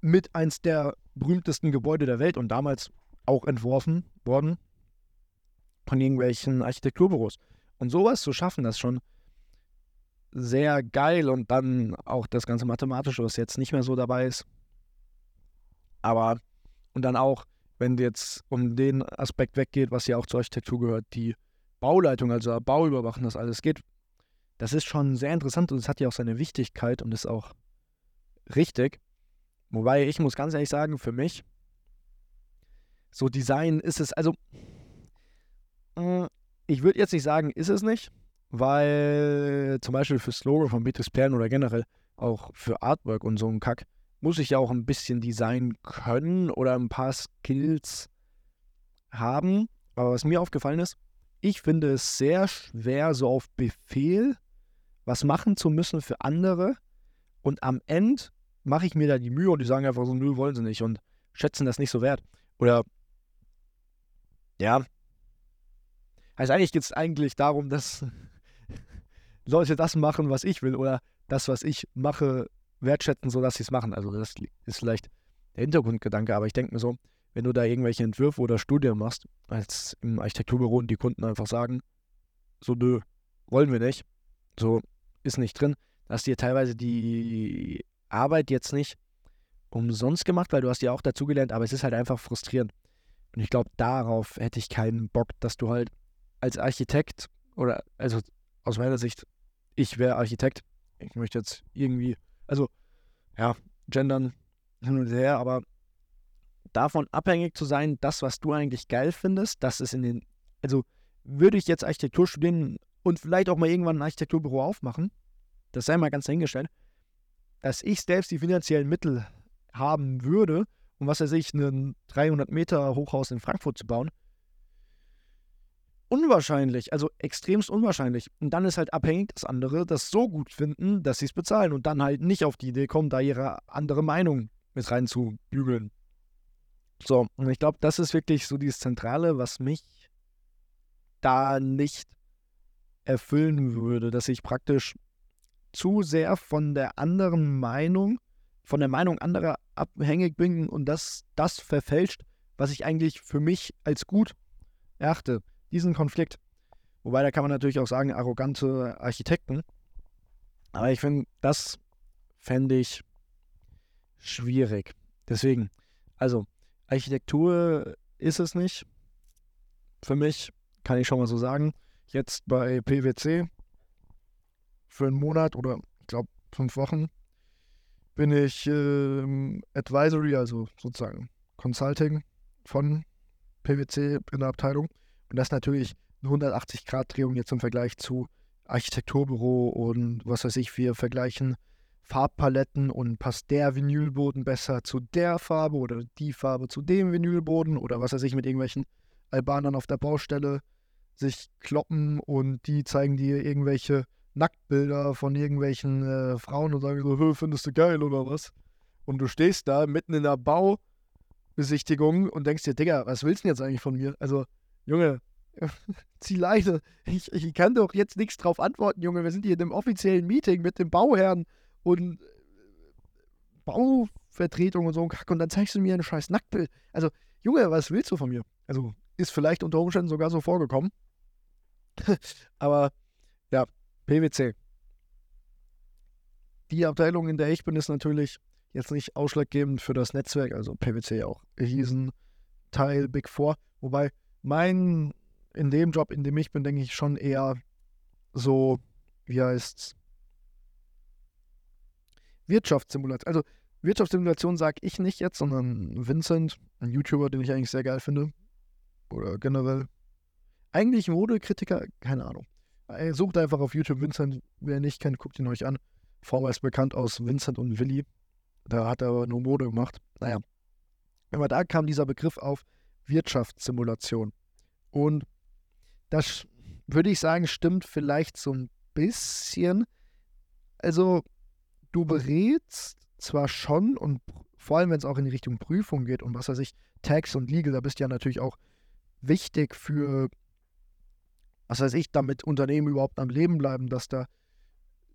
[0.00, 2.90] Mit eins der berühmtesten Gebäude der Welt und damals
[3.26, 4.58] auch entworfen worden
[5.88, 7.36] von irgendwelchen Architekturbüros.
[7.78, 9.00] Und sowas zu schaffen, das ist schon
[10.32, 14.44] sehr geil und dann auch das ganze Mathematische, was jetzt nicht mehr so dabei ist.
[16.02, 16.38] Aber,
[16.92, 17.44] und dann auch,
[17.78, 21.34] wenn jetzt um den Aspekt weggeht, was ja auch zur Architektur gehört, die
[21.80, 23.80] Bauleitung, also Bauüberwachen, das alles geht,
[24.58, 27.52] das ist schon sehr interessant und es hat ja auch seine Wichtigkeit und ist auch
[28.54, 29.00] richtig.
[29.70, 31.44] Wobei ich muss ganz ehrlich sagen, für mich,
[33.10, 34.34] so Design ist es, also
[36.66, 38.10] ich würde jetzt nicht sagen, ist es nicht,
[38.50, 41.84] weil zum Beispiel für Slogan von Beatrice Pern oder generell
[42.16, 43.84] auch für Artwork und so ein Kack
[44.20, 48.08] muss ich ja auch ein bisschen Design können oder ein paar Skills
[49.12, 49.68] haben.
[49.94, 50.96] Aber was mir aufgefallen ist,
[51.40, 54.36] ich finde es sehr schwer, so auf Befehl
[55.04, 56.76] was machen zu müssen für andere.
[57.42, 58.24] Und am Ende
[58.64, 60.82] mache ich mir da die Mühe und die sagen einfach so, nö, wollen sie nicht
[60.82, 60.98] und
[61.32, 62.22] schätzen das nicht so wert.
[62.58, 62.82] Oder
[64.60, 64.84] ja.
[66.38, 68.06] Also eigentlich geht es eigentlich darum, dass
[69.44, 72.48] Leute das machen, was ich will, oder das, was ich mache,
[72.80, 73.92] wertschätzen, sodass sie es machen.
[73.92, 75.08] Also das ist vielleicht
[75.56, 76.96] der Hintergrundgedanke, aber ich denke mir so,
[77.34, 81.48] wenn du da irgendwelche Entwürfe oder Studien machst, als im Architekturbüro und die Kunden einfach
[81.48, 81.80] sagen,
[82.62, 83.00] so nö,
[83.48, 84.04] wollen wir nicht.
[84.58, 84.80] So
[85.24, 85.74] ist nicht drin.
[86.08, 88.96] Hast dir teilweise die Arbeit jetzt nicht
[89.70, 92.72] umsonst gemacht, weil du hast ja auch dazugelernt, aber es ist halt einfach frustrierend.
[93.34, 95.90] Und ich glaube, darauf hätte ich keinen Bock, dass du halt
[96.40, 98.20] als Architekt oder, also
[98.64, 99.26] aus meiner Sicht,
[99.74, 100.62] ich wäre Architekt.
[100.98, 102.68] Ich möchte jetzt irgendwie, also,
[103.36, 103.56] ja,
[103.88, 104.34] gendern
[104.82, 105.62] hin und her, aber
[106.72, 110.24] davon abhängig zu sein, das, was du eigentlich geil findest, das ist in den,
[110.62, 110.84] also
[111.24, 115.10] würde ich jetzt Architektur studieren und vielleicht auch mal irgendwann ein Architekturbüro aufmachen,
[115.72, 116.68] das sei mal ganz dahingestellt,
[117.60, 119.26] dass ich selbst die finanziellen Mittel
[119.72, 120.64] haben würde,
[120.98, 124.10] um was weiß ich, ein 300 Meter Hochhaus in Frankfurt zu bauen,
[126.08, 128.30] unwahrscheinlich, also extremst unwahrscheinlich.
[128.40, 131.72] Und dann ist halt abhängig, dass andere das so gut finden, dass sie es bezahlen
[131.72, 135.90] und dann halt nicht auf die Idee kommen, da ihre andere Meinung mit reinzubügeln.
[137.04, 139.82] So, und ich glaube, das ist wirklich so dieses Zentrale, was mich
[141.20, 142.08] da nicht
[143.04, 144.94] erfüllen würde, dass ich praktisch
[145.72, 148.18] zu sehr von der anderen Meinung,
[148.64, 152.22] von der Meinung anderer abhängig bin und das, das verfälscht,
[152.56, 154.32] was ich eigentlich für mich als gut
[154.98, 155.40] erachte.
[155.70, 156.38] Diesen Konflikt.
[157.02, 159.62] Wobei, da kann man natürlich auch sagen, arrogante Architekten.
[160.72, 161.78] Aber ich finde, das
[162.38, 163.02] fände ich
[164.18, 164.94] schwierig.
[165.28, 165.70] Deswegen,
[166.16, 166.46] also,
[166.86, 168.86] Architektur ist es nicht.
[170.02, 170.52] Für mich
[170.84, 171.72] kann ich schon mal so sagen.
[172.06, 173.48] Jetzt bei PwC
[174.86, 177.08] für einen Monat oder ich glaube fünf Wochen
[178.14, 182.24] bin ich äh, Advisory, also sozusagen Consulting
[182.64, 183.04] von
[183.62, 184.88] PwC in der Abteilung.
[185.30, 188.26] Und das ist natürlich eine 180-Grad-Drehung jetzt im Vergleich zu
[188.64, 191.56] Architekturbüro und was weiß ich, wir vergleichen
[192.02, 197.76] Farbpaletten und passt der Vinylboden besser zu der Farbe oder die Farbe zu dem Vinylboden
[197.76, 198.84] oder was weiß ich mit irgendwelchen
[199.30, 200.60] Albanern auf der Baustelle
[201.16, 207.34] sich kloppen und die zeigen dir irgendwelche Nacktbilder von irgendwelchen äh, Frauen und sagen so,
[207.34, 208.52] findest du geil oder was?
[209.04, 213.48] Und du stehst da mitten in der Baubesichtigung und denkst dir, Digga, was willst du
[213.48, 214.14] denn jetzt eigentlich von mir?
[214.20, 214.44] Also,
[214.88, 215.20] Junge,
[216.20, 216.80] zieh leise.
[217.04, 219.22] Ich, ich kann doch jetzt nichts drauf antworten, Junge.
[219.22, 221.44] Wir sind hier in einem offiziellen Meeting mit dem Bauherrn
[221.82, 222.26] und äh,
[223.66, 226.70] Bauvertretung und so ein Kack und dann zeigst du mir ein scheiß Nacktbild.
[226.94, 227.10] Also,
[227.42, 228.42] Junge, was willst du von mir?
[228.66, 230.90] Also, ist vielleicht unter Umständen sogar so vorgekommen.
[232.58, 232.90] Aber
[233.50, 233.66] ja,
[234.06, 234.54] PwC.
[236.70, 238.38] Die Abteilung, in der ich bin, ist natürlich
[238.72, 241.42] jetzt nicht ausschlaggebend für das Netzwerk, also PwC auch
[242.70, 243.56] Teil Big Four.
[243.80, 245.12] Wobei mein,
[245.54, 247.56] in dem Job, in dem ich bin, denke ich schon eher
[248.32, 248.78] so,
[249.26, 249.94] wie heißt's,
[252.46, 253.26] Wirtschaftssimulation.
[253.26, 253.42] Also
[253.82, 258.32] Wirtschaftssimulation sage ich nicht jetzt, sondern Vincent, ein YouTuber, den ich eigentlich sehr geil finde.
[259.10, 259.86] Oder generell.
[260.72, 262.46] Eigentlich Modekritiker, keine Ahnung.
[263.12, 264.42] Sucht einfach auf YouTube Vincent.
[264.60, 265.78] Wer nicht kennt, guckt ihn euch an.
[266.22, 268.04] Vorher ist bekannt aus Vincent und Willi.
[268.64, 269.98] Da hat er aber nur Mode gemacht.
[270.20, 270.38] Naja.
[271.30, 272.64] Aber da kam dieser Begriff auf
[273.08, 274.32] Wirtschaftssimulation.
[274.90, 275.24] Und
[276.10, 276.46] das
[276.86, 279.84] würde ich sagen, stimmt vielleicht so ein bisschen.
[280.78, 281.22] Also,
[281.92, 284.20] du berätst zwar schon und
[284.56, 287.34] vor allem, wenn es auch in die Richtung Prüfung geht und was weiß ich, Tax
[287.34, 288.56] und Legal, da bist du ja natürlich auch
[289.20, 290.28] wichtig für,
[291.66, 294.26] was weiß ich, damit Unternehmen überhaupt am Leben bleiben, dass da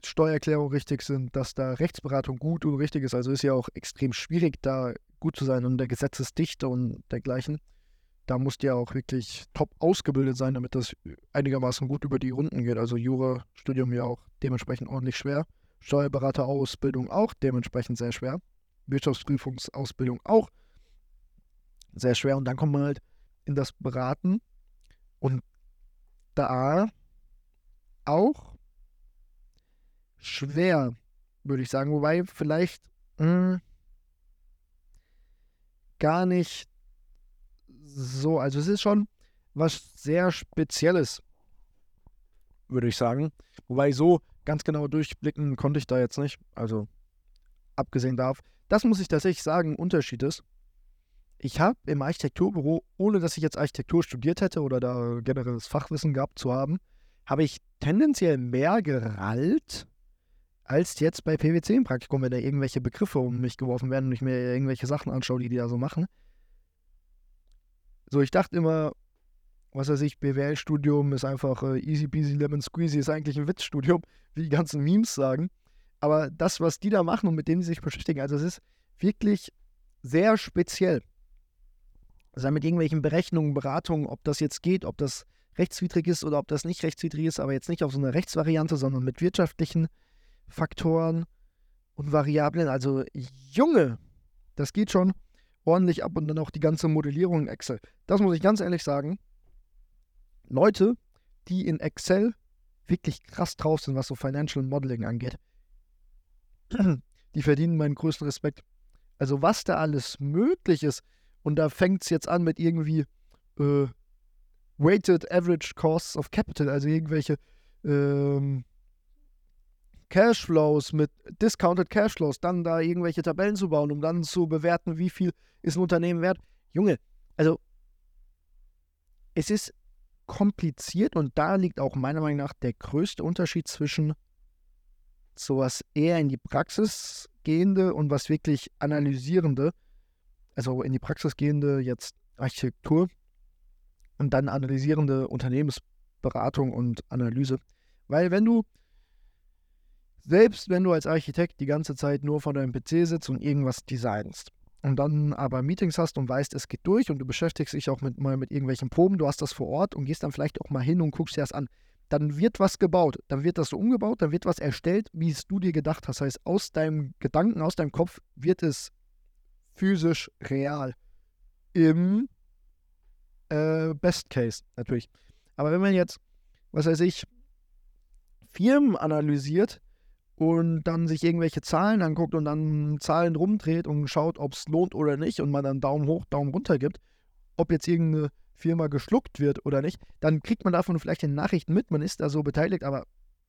[0.05, 3.13] Steuererklärungen richtig sind, dass da Rechtsberatung gut und richtig ist.
[3.13, 7.59] Also ist ja auch extrem schwierig, da gut zu sein und der Gesetzesdichte und dergleichen.
[8.25, 10.95] Da musst du ja auch wirklich top ausgebildet sein, damit das
[11.33, 12.77] einigermaßen gut über die Runden geht.
[12.77, 15.45] Also Jura-Studium ja auch dementsprechend ordentlich schwer.
[15.79, 18.39] Steuerberaterausbildung auch dementsprechend sehr schwer.
[18.87, 20.49] Wirtschaftsprüfungsausbildung auch
[21.93, 22.37] sehr schwer.
[22.37, 23.01] Und dann kommt man halt
[23.45, 24.41] in das Beraten
[25.19, 25.43] und
[26.35, 26.87] da
[28.05, 28.55] auch
[30.17, 30.95] schwer,
[31.43, 31.91] würde ich sagen.
[31.91, 32.83] Wobei vielleicht
[33.17, 33.61] mh, hm,
[35.99, 36.69] gar nicht
[37.95, 38.39] so.
[38.39, 39.07] Also es ist schon
[39.53, 41.21] was sehr Spezielles,
[42.67, 43.31] würde ich sagen.
[43.67, 46.39] Wobei so ganz genau durchblicken konnte ich da jetzt nicht.
[46.55, 46.87] Also
[47.75, 48.39] abgesehen darf.
[48.69, 50.43] Das muss ich tatsächlich sagen, Unterschied ist.
[51.37, 56.13] Ich habe im Architekturbüro, ohne dass ich jetzt Architektur studiert hätte oder da generelles Fachwissen
[56.13, 56.77] gehabt zu haben,
[57.25, 59.87] habe ich tendenziell mehr gerallt
[60.63, 64.13] als jetzt bei PwC im Praktikum, wenn da irgendwelche Begriffe um mich geworfen werden und
[64.13, 66.05] ich mir irgendwelche Sachen anschaue, die die da so machen.
[68.13, 68.91] So, ich dachte immer,
[69.71, 74.03] was weiß ich, BWL-Studium ist einfach äh, easy peasy lemon squeezy, ist eigentlich ein Witzstudium,
[74.35, 75.49] wie die ganzen Memes sagen.
[75.99, 78.61] Aber das, was die da machen und mit denen sie sich beschäftigen, also es ist
[78.99, 79.51] wirklich
[80.03, 81.01] sehr speziell.
[82.33, 85.25] Also mit irgendwelchen Berechnungen, Beratungen, ob das jetzt geht, ob das
[85.57, 88.77] rechtswidrig ist oder ob das nicht rechtswidrig ist, aber jetzt nicht auf so eine Rechtsvariante,
[88.77, 89.87] sondern mit wirtschaftlichen
[90.47, 91.25] Faktoren
[91.95, 92.67] und Variablen.
[92.67, 93.05] Also
[93.49, 93.97] Junge,
[94.53, 95.13] das geht schon
[95.65, 97.79] ordentlich ab und dann auch die ganze Modellierung in Excel.
[98.07, 99.19] Das muss ich ganz ehrlich sagen.
[100.49, 100.95] Leute,
[101.47, 102.33] die in Excel
[102.87, 105.37] wirklich krass drauf sind, was so Financial Modeling angeht,
[107.35, 108.63] die verdienen meinen größten Respekt.
[109.17, 111.01] Also was da alles möglich ist.
[111.43, 113.05] Und da fängt es jetzt an mit irgendwie
[113.59, 113.87] äh,
[114.77, 117.37] Weighted Average Costs of Capital, also irgendwelche
[117.83, 118.65] ähm,
[120.13, 121.09] Cashflows mit
[121.41, 125.31] Discounted Cashflows, dann da irgendwelche Tabellen zu bauen, um dann zu bewerten, wie viel
[125.63, 126.37] ist ein Unternehmen wert.
[126.71, 126.99] Junge,
[127.35, 127.59] also
[129.33, 129.73] es ist
[130.27, 134.13] kompliziert und da liegt auch meiner Meinung nach der größte Unterschied zwischen
[135.33, 139.71] sowas eher in die Praxis gehende und was wirklich analysierende,
[140.53, 143.07] also in die Praxis gehende jetzt Architektur
[144.19, 147.57] und dann analysierende Unternehmensberatung und Analyse.
[148.07, 148.61] Weil wenn du,
[150.25, 153.85] selbst wenn du als Architekt die ganze Zeit nur vor deinem PC sitzt und irgendwas
[153.85, 157.89] designst und dann aber Meetings hast und weißt, es geht durch und du beschäftigst dich
[157.89, 160.59] auch mit, mal mit irgendwelchen Proben, du hast das vor Ort und gehst dann vielleicht
[160.61, 161.67] auch mal hin und guckst dir das an,
[162.09, 165.47] dann wird was gebaut, dann wird das so umgebaut, dann wird was erstellt, wie es
[165.47, 166.19] du dir gedacht hast.
[166.19, 168.91] Das heißt, aus deinem Gedanken, aus deinem Kopf wird es
[169.73, 170.93] physisch real.
[171.73, 172.29] Im
[173.49, 175.09] äh, Best Case natürlich.
[175.55, 176.19] Aber wenn man jetzt,
[176.71, 177.23] was weiß ich,
[178.51, 179.81] Firmen analysiert
[180.35, 184.95] und dann sich irgendwelche Zahlen anguckt und dann Zahlen rumdreht und schaut, ob es lohnt
[184.95, 186.99] oder nicht und man dann Daumen hoch, Daumen runter gibt,
[187.57, 191.73] ob jetzt irgendeine Firma geschluckt wird oder nicht, dann kriegt man davon vielleicht in Nachrichten
[191.73, 193.05] mit, man ist da so beteiligt, aber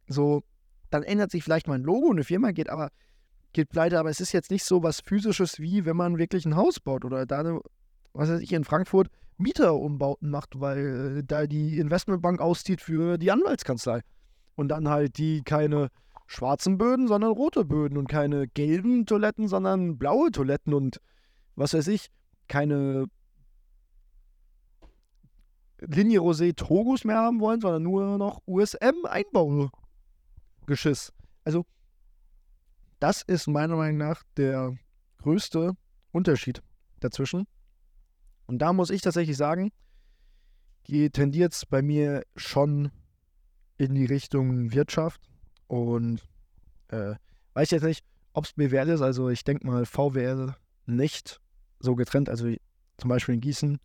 [0.09, 0.43] so,
[0.91, 2.91] dann ändert sich vielleicht mal ein Logo, eine Firma geht aber
[3.55, 6.57] geht pleite, aber es ist jetzt nicht so was physisches, wie wenn man wirklich ein
[6.57, 7.61] Haus baut oder da,
[8.13, 13.31] was weiß ich, in Frankfurt Mieterumbauten macht, weil äh, da die Investmentbank auszieht für die
[13.31, 14.01] Anwaltskanzlei.
[14.57, 15.89] Und dann halt die keine
[16.27, 21.01] schwarzen Böden, sondern rote Böden und keine gelben Toiletten, sondern blaue Toiletten und
[21.57, 22.11] was weiß ich,
[22.49, 23.07] keine
[25.81, 31.13] Linie Rosé Togus mehr haben wollen, sondern nur noch USM Einbaugeschiss.
[31.45, 31.67] Also
[33.01, 34.77] das ist meiner Meinung nach der
[35.19, 35.77] größte
[36.11, 36.63] Unterschied
[37.01, 37.47] dazwischen.
[38.47, 39.73] Und da muss ich tatsächlich sagen,
[40.87, 42.91] tendiert es bei mir schon
[43.77, 45.21] in die Richtung Wirtschaft.
[45.75, 46.23] Und
[46.87, 47.17] äh,
[47.55, 49.01] weiß jetzt nicht, ob es BWL ist.
[49.01, 50.55] Also ich denke mal VWL
[50.87, 51.41] nicht
[51.81, 52.29] so getrennt.
[52.29, 52.49] Also
[52.97, 53.81] zum Beispiel in Gießen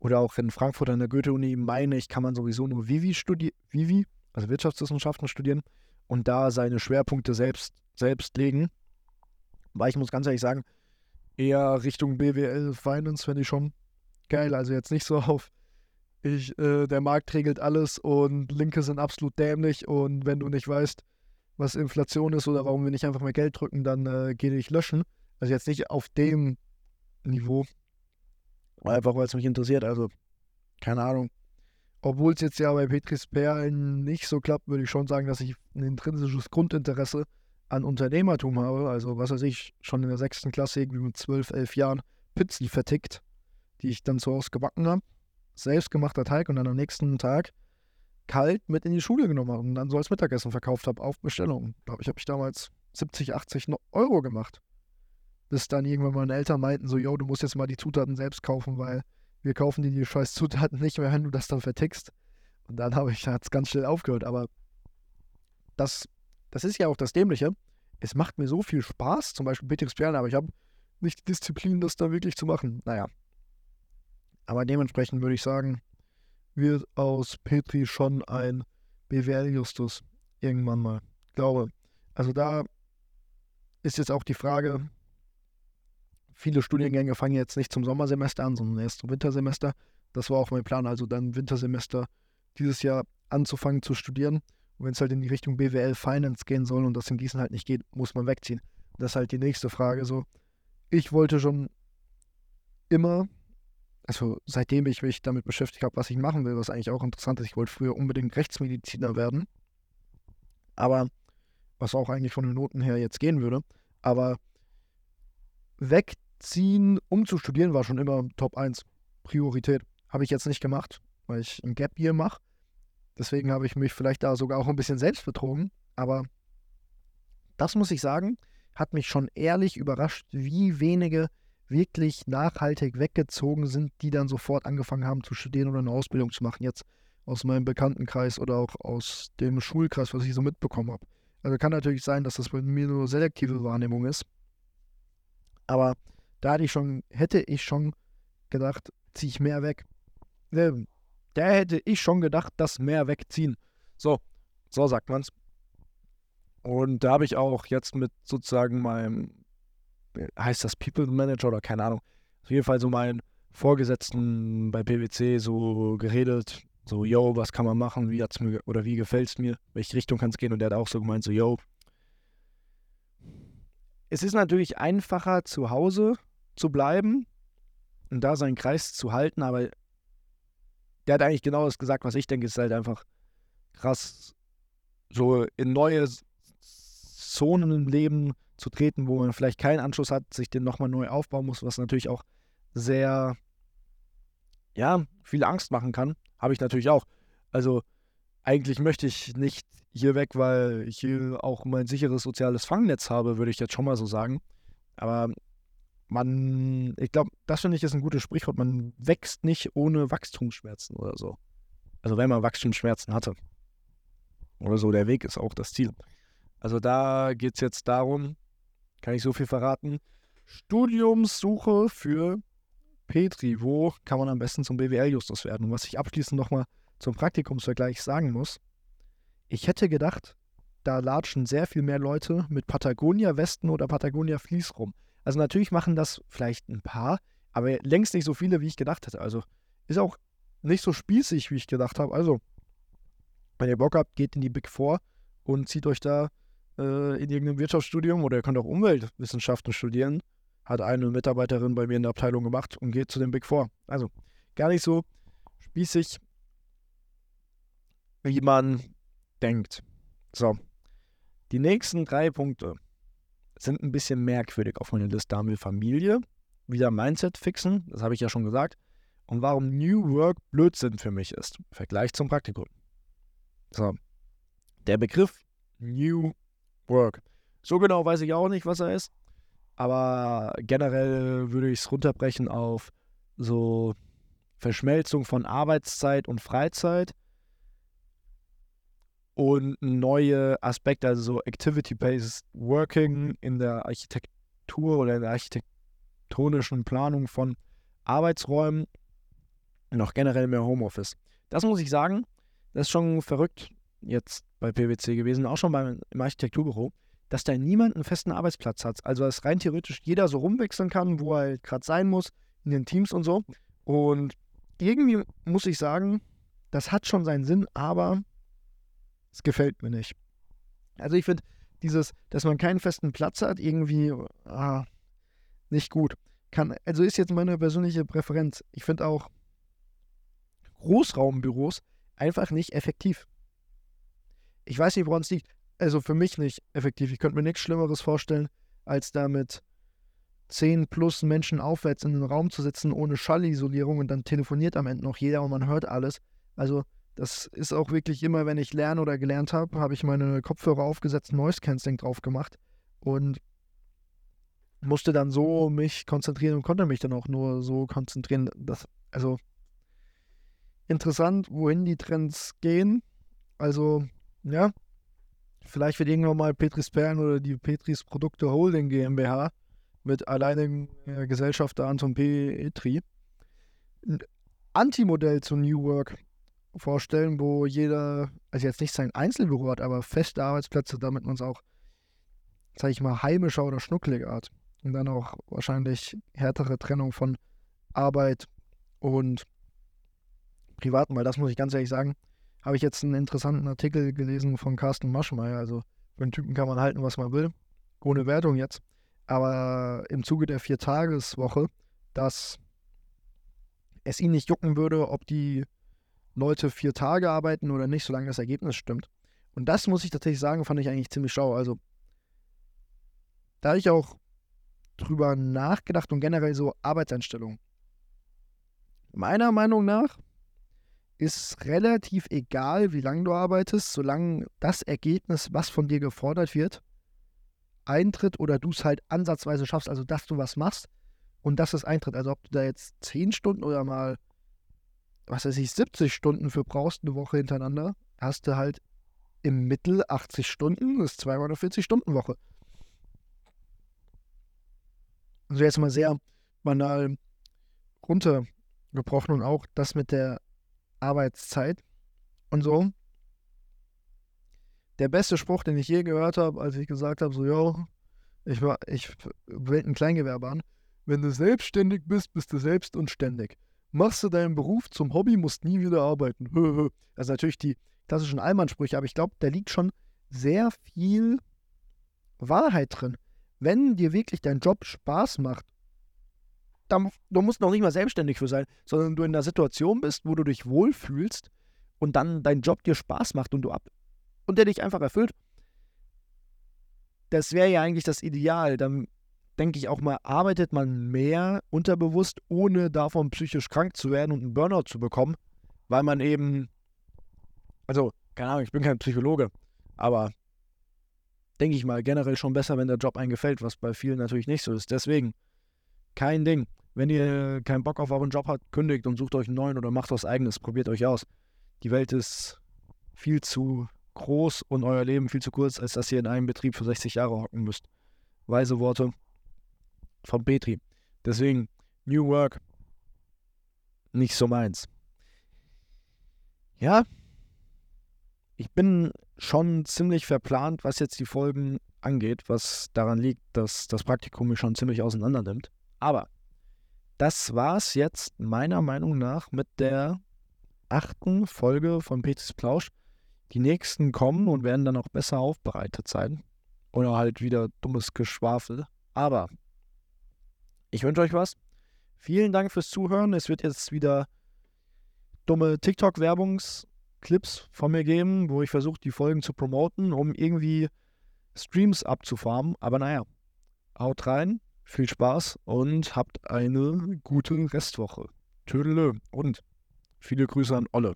[0.00, 3.54] oder auch in Frankfurt an der Goethe-Uni meine ich, kann man sowieso nur Vivi studieren,
[3.70, 5.62] Vivi, also Wirtschaftswissenschaften studieren
[6.08, 8.68] und da seine Schwerpunkte selbst, selbst legen.
[9.72, 10.62] Weil ich muss ganz ehrlich sagen,
[11.38, 13.72] eher Richtung BWL Finance finde ich schon
[14.28, 14.54] geil.
[14.54, 15.50] Also jetzt nicht so auf,
[16.22, 20.68] ich, äh, der Markt regelt alles und Linke sind absolut dämlich und wenn du nicht
[20.68, 21.02] weißt,
[21.60, 24.70] was Inflation ist oder warum wir nicht einfach mehr Geld drücken, dann äh, geh dich
[24.70, 25.02] löschen.
[25.38, 26.56] Also jetzt nicht auf dem
[27.24, 27.64] Niveau.
[28.82, 29.84] Einfach weil es mich interessiert.
[29.84, 30.08] Also,
[30.80, 31.30] keine Ahnung.
[32.02, 35.40] Obwohl es jetzt ja bei Petris Perlen nicht so klappt, würde ich schon sagen, dass
[35.40, 37.24] ich ein intrinsisches Grundinteresse
[37.68, 38.88] an Unternehmertum habe.
[38.88, 42.00] Also, was weiß ich, schon in der sechsten Klasse irgendwie mit zwölf, elf Jahren
[42.34, 43.22] Pizzen vertickt
[43.82, 45.02] die ich dann zu Hause gebacken habe.
[45.54, 47.52] Selbstgemachter Teig und dann am nächsten Tag
[48.30, 51.18] kalt mit in die Schule genommen habe und dann so als Mittagessen verkauft habe auf
[51.18, 51.74] Bestellung.
[51.84, 54.62] Glaube ich, habe ich damals 70, 80 Euro gemacht.
[55.48, 58.44] Bis dann irgendwann meine Eltern meinten so, yo, du musst jetzt mal die Zutaten selbst
[58.44, 59.02] kaufen, weil
[59.42, 62.12] wir kaufen dir die scheiß Zutaten nicht mehr, wenn du das dann vertickst.
[62.68, 64.22] Und dann habe ich es ganz schnell aufgehört.
[64.22, 64.46] Aber
[65.76, 66.08] das,
[66.52, 67.50] das ist ja auch das Dämliche.
[67.98, 70.46] Es macht mir so viel Spaß, zum Beispiel Betrix Perlen, aber ich habe
[71.00, 72.80] nicht die Disziplin, das da wirklich zu machen.
[72.84, 73.08] Naja,
[74.46, 75.80] aber dementsprechend würde ich sagen,
[76.54, 78.64] wird aus Petri schon ein
[79.08, 80.02] BWL-Justus
[80.40, 81.00] irgendwann mal.
[81.34, 81.70] Glaube,
[82.14, 82.64] also da
[83.82, 84.88] ist jetzt auch die Frage,
[86.34, 89.72] viele Studiengänge fangen jetzt nicht zum Sommersemester an, sondern erst zum Wintersemester.
[90.12, 92.06] Das war auch mein Plan, also dann Wintersemester
[92.58, 94.36] dieses Jahr anzufangen zu studieren.
[94.78, 97.40] Und wenn es halt in die Richtung BWL Finance gehen soll und das in Gießen
[97.40, 98.60] halt nicht geht, muss man wegziehen.
[98.98, 100.04] Das ist halt die nächste Frage.
[100.04, 100.24] So,
[100.88, 101.68] ich wollte schon
[102.88, 103.28] immer
[104.10, 107.38] also seitdem ich mich damit beschäftigt habe, was ich machen will, was eigentlich auch interessant
[107.38, 109.46] ist, ich wollte früher unbedingt Rechtsmediziner werden.
[110.74, 111.06] Aber,
[111.78, 113.60] was auch eigentlich von den Noten her jetzt gehen würde.
[114.02, 114.36] Aber
[115.78, 118.84] wegziehen, um zu studieren, war schon immer Top 1
[119.22, 119.82] Priorität.
[120.08, 122.40] Habe ich jetzt nicht gemacht, weil ich ein Gap Year mache.
[123.16, 125.70] Deswegen habe ich mich vielleicht da sogar auch ein bisschen selbst betrogen.
[125.94, 126.24] Aber
[127.56, 128.38] das muss ich sagen,
[128.74, 131.28] hat mich schon ehrlich überrascht, wie wenige
[131.70, 136.42] wirklich nachhaltig weggezogen sind, die dann sofort angefangen haben zu studieren oder eine Ausbildung zu
[136.42, 136.62] machen.
[136.62, 136.84] Jetzt
[137.24, 141.06] aus meinem Bekanntenkreis oder auch aus dem Schulkreis, was ich so mitbekommen habe.
[141.42, 144.24] Also kann natürlich sein, dass das bei mir nur selektive Wahrnehmung ist.
[145.66, 145.94] Aber
[146.40, 147.94] da hatte ich schon, hätte ich schon
[148.50, 149.84] gedacht, ziehe ich mehr weg.
[150.52, 150.86] Ähm,
[151.34, 153.56] da hätte ich schon gedacht, dass mehr wegziehen.
[153.96, 154.18] So,
[154.70, 155.28] so sagt man's.
[156.62, 159.39] Und da habe ich auch jetzt mit sozusagen meinem,
[160.38, 162.00] heißt das People Manager oder keine Ahnung,
[162.42, 163.20] auf jeden Fall so meinen
[163.52, 168.84] Vorgesetzten bei PwC so geredet, so, yo, was kann man machen, wie hat's mir oder
[168.84, 170.52] wie gefällt es mir, welche Richtung kann es gehen?
[170.52, 171.56] Und der hat auch so gemeint, so, yo.
[174.08, 176.14] Es ist natürlich einfacher, zu Hause
[176.56, 177.26] zu bleiben
[178.10, 179.70] und da seinen Kreis zu halten, aber
[181.06, 183.04] der hat eigentlich genau das gesagt, was ich denke, ist halt einfach
[183.72, 184.34] krass,
[185.12, 186.08] so in neue
[186.60, 191.08] Zonen im Leben zu treten, wo man vielleicht keinen Anschluss hat, sich den nochmal neu
[191.08, 192.22] aufbauen muss, was natürlich auch
[192.74, 193.36] sehr,
[194.76, 196.14] ja, viel Angst machen kann.
[196.38, 197.04] Habe ich natürlich auch.
[197.50, 197.82] Also
[198.42, 203.38] eigentlich möchte ich nicht hier weg, weil ich hier auch mein sicheres soziales Fangnetz habe,
[203.38, 204.40] würde ich jetzt schon mal so sagen.
[204.96, 205.28] Aber
[206.08, 208.58] man, ich glaube, das finde ich ist ein gutes Sprichwort.
[208.58, 211.38] Man wächst nicht ohne Wachstumsschmerzen oder so.
[212.02, 213.34] Also wenn man Wachstumsschmerzen hatte.
[214.58, 215.90] Oder so, der Weg ist auch das Ziel.
[216.58, 218.36] Also da geht es jetzt darum,
[219.00, 219.98] kann ich so viel verraten,
[220.44, 222.38] Studiumssuche für
[223.06, 225.66] Petri, wo kann man am besten zum BWL-Justus werden?
[225.66, 226.64] Und was ich abschließend nochmal
[226.98, 228.60] zum Praktikumsvergleich sagen muss,
[229.48, 230.36] ich hätte gedacht,
[230.84, 234.94] da latschen sehr viel mehr Leute mit Patagonia-Westen oder Patagonia-Fleece rum.
[235.24, 237.18] Also natürlich machen das vielleicht ein paar,
[237.52, 239.20] aber längst nicht so viele, wie ich gedacht hätte.
[239.20, 239.42] Also
[239.86, 240.16] ist auch
[240.62, 242.14] nicht so spießig, wie ich gedacht habe.
[242.14, 242.40] Also,
[243.58, 245.00] wenn ihr Bock habt, geht in die Big Four
[245.44, 246.28] und zieht euch da
[246.80, 250.20] äh, in irgendeinem Wirtschaftsstudium oder ihr könnt auch Umweltwissenschaften studieren
[250.70, 253.70] hat eine Mitarbeiterin bei mir in der Abteilung gemacht und geht zu den Big Four.
[253.88, 254.08] Also
[254.54, 255.02] gar nicht so
[255.58, 256.18] spießig,
[258.22, 258.80] wie man
[259.42, 259.82] denkt.
[260.32, 260.56] So,
[261.50, 262.74] die nächsten drei Punkte
[263.58, 265.28] sind ein bisschen merkwürdig auf meiner Liste.
[265.30, 266.20] Da haben wir Familie,
[266.68, 268.78] wieder Mindset fixen, das habe ich ja schon gesagt,
[269.26, 271.58] und warum New Work Blödsinn für mich ist.
[271.72, 272.66] Vergleich zum Praktikum.
[273.70, 273.94] So,
[274.86, 275.40] der Begriff
[275.80, 276.32] New
[276.90, 277.22] Work.
[277.62, 279.12] So genau weiß ich auch nicht, was er ist.
[279.76, 282.90] Aber generell würde ich es runterbrechen auf
[283.38, 283.94] so
[284.58, 287.12] Verschmelzung von Arbeitszeit und Freizeit
[289.34, 297.26] und neue Aspekte, also so Activity-Based Working in der Architektur oder in der architektonischen Planung
[297.26, 297.56] von
[298.04, 298.86] Arbeitsräumen
[299.90, 301.16] und auch generell mehr Homeoffice.
[301.48, 302.26] Das muss ich sagen,
[302.74, 303.70] das ist schon verrückt
[304.02, 306.92] jetzt bei PwC gewesen, auch schon beim, im Architekturbüro
[307.30, 308.98] dass da niemand einen festen Arbeitsplatz hat.
[309.06, 312.32] Also dass rein theoretisch jeder so rumwechseln kann, wo er halt gerade sein muss,
[312.64, 313.44] in den Teams und so.
[313.84, 314.34] Und
[314.78, 316.20] irgendwie muss ich sagen,
[316.70, 318.22] das hat schon seinen Sinn, aber
[319.32, 320.14] es gefällt mir nicht.
[320.98, 321.42] Also ich finde
[321.82, 324.12] dieses, dass man keinen festen Platz hat, irgendwie
[324.44, 324.84] ah,
[325.70, 326.14] nicht gut.
[326.50, 328.64] Kann, also ist jetzt meine persönliche Präferenz.
[328.72, 329.28] Ich finde auch
[330.80, 331.80] Großraumbüros
[332.16, 333.28] einfach nicht effektiv.
[334.64, 335.48] Ich weiß nicht, woran es liegt
[335.80, 337.12] also für mich nicht effektiv.
[337.12, 338.48] Ich könnte mir nichts Schlimmeres vorstellen,
[338.84, 339.62] als da mit
[340.48, 344.86] 10 plus Menschen aufwärts in den Raum zu sitzen, ohne Schallisolierung und dann telefoniert am
[344.86, 346.18] Ende noch jeder und man hört alles.
[346.56, 350.42] Also das ist auch wirklich immer, wenn ich lerne oder gelernt habe, habe ich meine
[350.42, 352.58] Kopfhörer aufgesetzt, Noise Cancelling drauf gemacht
[353.00, 353.38] und
[354.82, 358.50] musste dann so mich konzentrieren und konnte mich dann auch nur so konzentrieren.
[358.56, 359.38] Das, also
[360.88, 363.02] interessant, wohin die Trends gehen.
[363.58, 364.04] Also,
[364.44, 364.72] ja,
[365.66, 369.52] Vielleicht wird irgendwann mal Petris Perlen oder die Petris Produkte Holding GmbH
[370.02, 373.02] mit alleinigem äh, Gesellschafter Anton Petri
[374.06, 374.18] ein
[374.72, 376.16] Antimodell zu New Work
[376.76, 381.42] vorstellen, wo jeder, also jetzt nicht sein Einzelbüro hat, aber feste Arbeitsplätze, damit man es
[381.42, 381.60] auch,
[382.76, 384.50] sage ich mal, heimischer oder schnuckliger hat.
[384.82, 387.36] Und dann auch wahrscheinlich härtere Trennung von
[387.92, 388.46] Arbeit
[389.00, 389.42] und
[390.76, 392.14] Privaten, weil das muss ich ganz ehrlich sagen,
[392.62, 395.58] habe ich jetzt einen interessanten Artikel gelesen von Carsten Maschmeyer.
[395.58, 395.82] Also
[396.16, 397.52] für einen Typen kann man halten, was man will.
[398.00, 398.80] Ohne Wertung jetzt.
[399.26, 401.66] Aber im Zuge der Viertageswoche,
[402.14, 402.58] dass
[404.04, 405.64] es ihn nicht jucken würde, ob die
[406.34, 409.08] Leute vier Tage arbeiten oder nicht, solange das Ergebnis stimmt.
[409.54, 411.54] Und das muss ich tatsächlich sagen, fand ich eigentlich ziemlich schlau.
[411.54, 411.78] Also
[413.60, 414.16] da habe ich auch
[414.96, 417.58] drüber nachgedacht und generell so Arbeitseinstellungen.
[419.12, 420.18] Meiner Meinung nach
[421.20, 426.82] ist relativ egal, wie lange du arbeitest, solange das Ergebnis, was von dir gefordert wird,
[427.84, 430.88] eintritt oder du es halt ansatzweise schaffst, also dass du was machst
[431.42, 432.14] und dass es eintritt.
[432.14, 434.16] Also ob du da jetzt 10 Stunden oder mal
[435.30, 438.82] was weiß ich, 70 Stunden für brauchst, eine Woche hintereinander, hast du halt
[439.42, 442.36] im Mittel 80 Stunden, das ist zweimal eine 40-Stunden-Woche.
[445.48, 446.18] Also jetzt mal sehr
[446.62, 447.16] banal
[448.06, 450.40] runtergebrochen und auch das mit der
[451.00, 451.82] Arbeitszeit
[452.50, 452.90] und so.
[454.98, 457.86] Der beste Spruch, den ich je gehört habe, als ich gesagt habe, so, yo,
[458.44, 460.62] ich, ich will ein Kleingewerbe an.
[461.06, 463.56] Wenn du selbstständig bist, bist du selbst und ständig.
[463.92, 466.90] Machst du deinen Beruf zum Hobby, musst nie wieder arbeiten.
[467.16, 467.76] Also natürlich die
[468.06, 469.90] klassischen Allmannsprüche, aber ich glaube, da liegt schon
[470.30, 471.38] sehr viel
[472.38, 473.16] Wahrheit drin.
[473.58, 475.66] Wenn dir wirklich dein Job Spaß macht,
[476.92, 480.24] dann, du musst noch nicht mal selbstständig für sein, sondern du in einer Situation bist,
[480.24, 481.50] wo du dich wohlfühlst
[481.98, 483.88] und dann dein Job dir Spaß macht und du ab
[484.46, 485.30] und der dich einfach erfüllt.
[487.30, 488.76] Das wäre ja eigentlich das Ideal.
[488.76, 489.06] Dann
[489.58, 494.40] denke ich auch mal, arbeitet man mehr unterbewusst, ohne davon psychisch krank zu werden und
[494.40, 495.36] einen Burnout zu bekommen,
[495.88, 496.68] weil man eben,
[497.86, 499.50] also, keine Ahnung, ich bin kein Psychologe,
[499.96, 500.32] aber
[501.60, 504.46] denke ich mal, generell schon besser, wenn der Job einem gefällt, was bei vielen natürlich
[504.46, 504.90] nicht so ist.
[504.90, 505.34] Deswegen,
[506.14, 506.66] kein Ding.
[506.94, 509.90] Wenn ihr keinen Bock auf euren Job habt, kündigt und sucht euch einen neuen oder
[509.90, 511.26] macht was eigenes, probiert euch aus.
[511.82, 512.60] Die Welt ist
[513.14, 516.74] viel zu groß und euer Leben viel zu kurz, als dass ihr in einem Betrieb
[516.74, 517.86] für 60 Jahre hocken müsst.
[518.46, 519.12] Weise Worte
[520.24, 520.80] von Petri.
[521.24, 521.68] Deswegen,
[522.04, 522.60] New Work,
[524.12, 524.88] nicht so meins.
[526.78, 527.04] Ja,
[528.56, 534.04] ich bin schon ziemlich verplant, was jetzt die Folgen angeht, was daran liegt, dass das
[534.04, 535.70] Praktikum mich schon ziemlich auseinander nimmt.
[535.98, 536.28] Aber
[537.20, 540.22] das war es jetzt meiner Meinung nach mit der
[540.88, 542.88] achten Folge von Petris Plausch.
[543.52, 546.42] Die nächsten kommen und werden dann auch besser aufbereitet sein.
[546.92, 548.86] Oder halt wieder dummes Geschwafel.
[549.12, 549.48] Aber
[550.90, 551.58] ich wünsche euch was.
[552.16, 553.34] Vielen Dank fürs Zuhören.
[553.34, 554.26] Es wird jetzt wieder
[555.44, 560.88] dumme TikTok-Werbungsclips von mir geben, wo ich versuche, die Folgen zu promoten, um irgendwie
[561.54, 562.76] Streams abzufarmen.
[562.80, 563.24] Aber naja,
[563.98, 568.26] haut rein, viel Spaß und habt eine gute Restwoche.
[568.66, 569.62] Tödelö und
[570.18, 571.14] viele Grüße an Olle.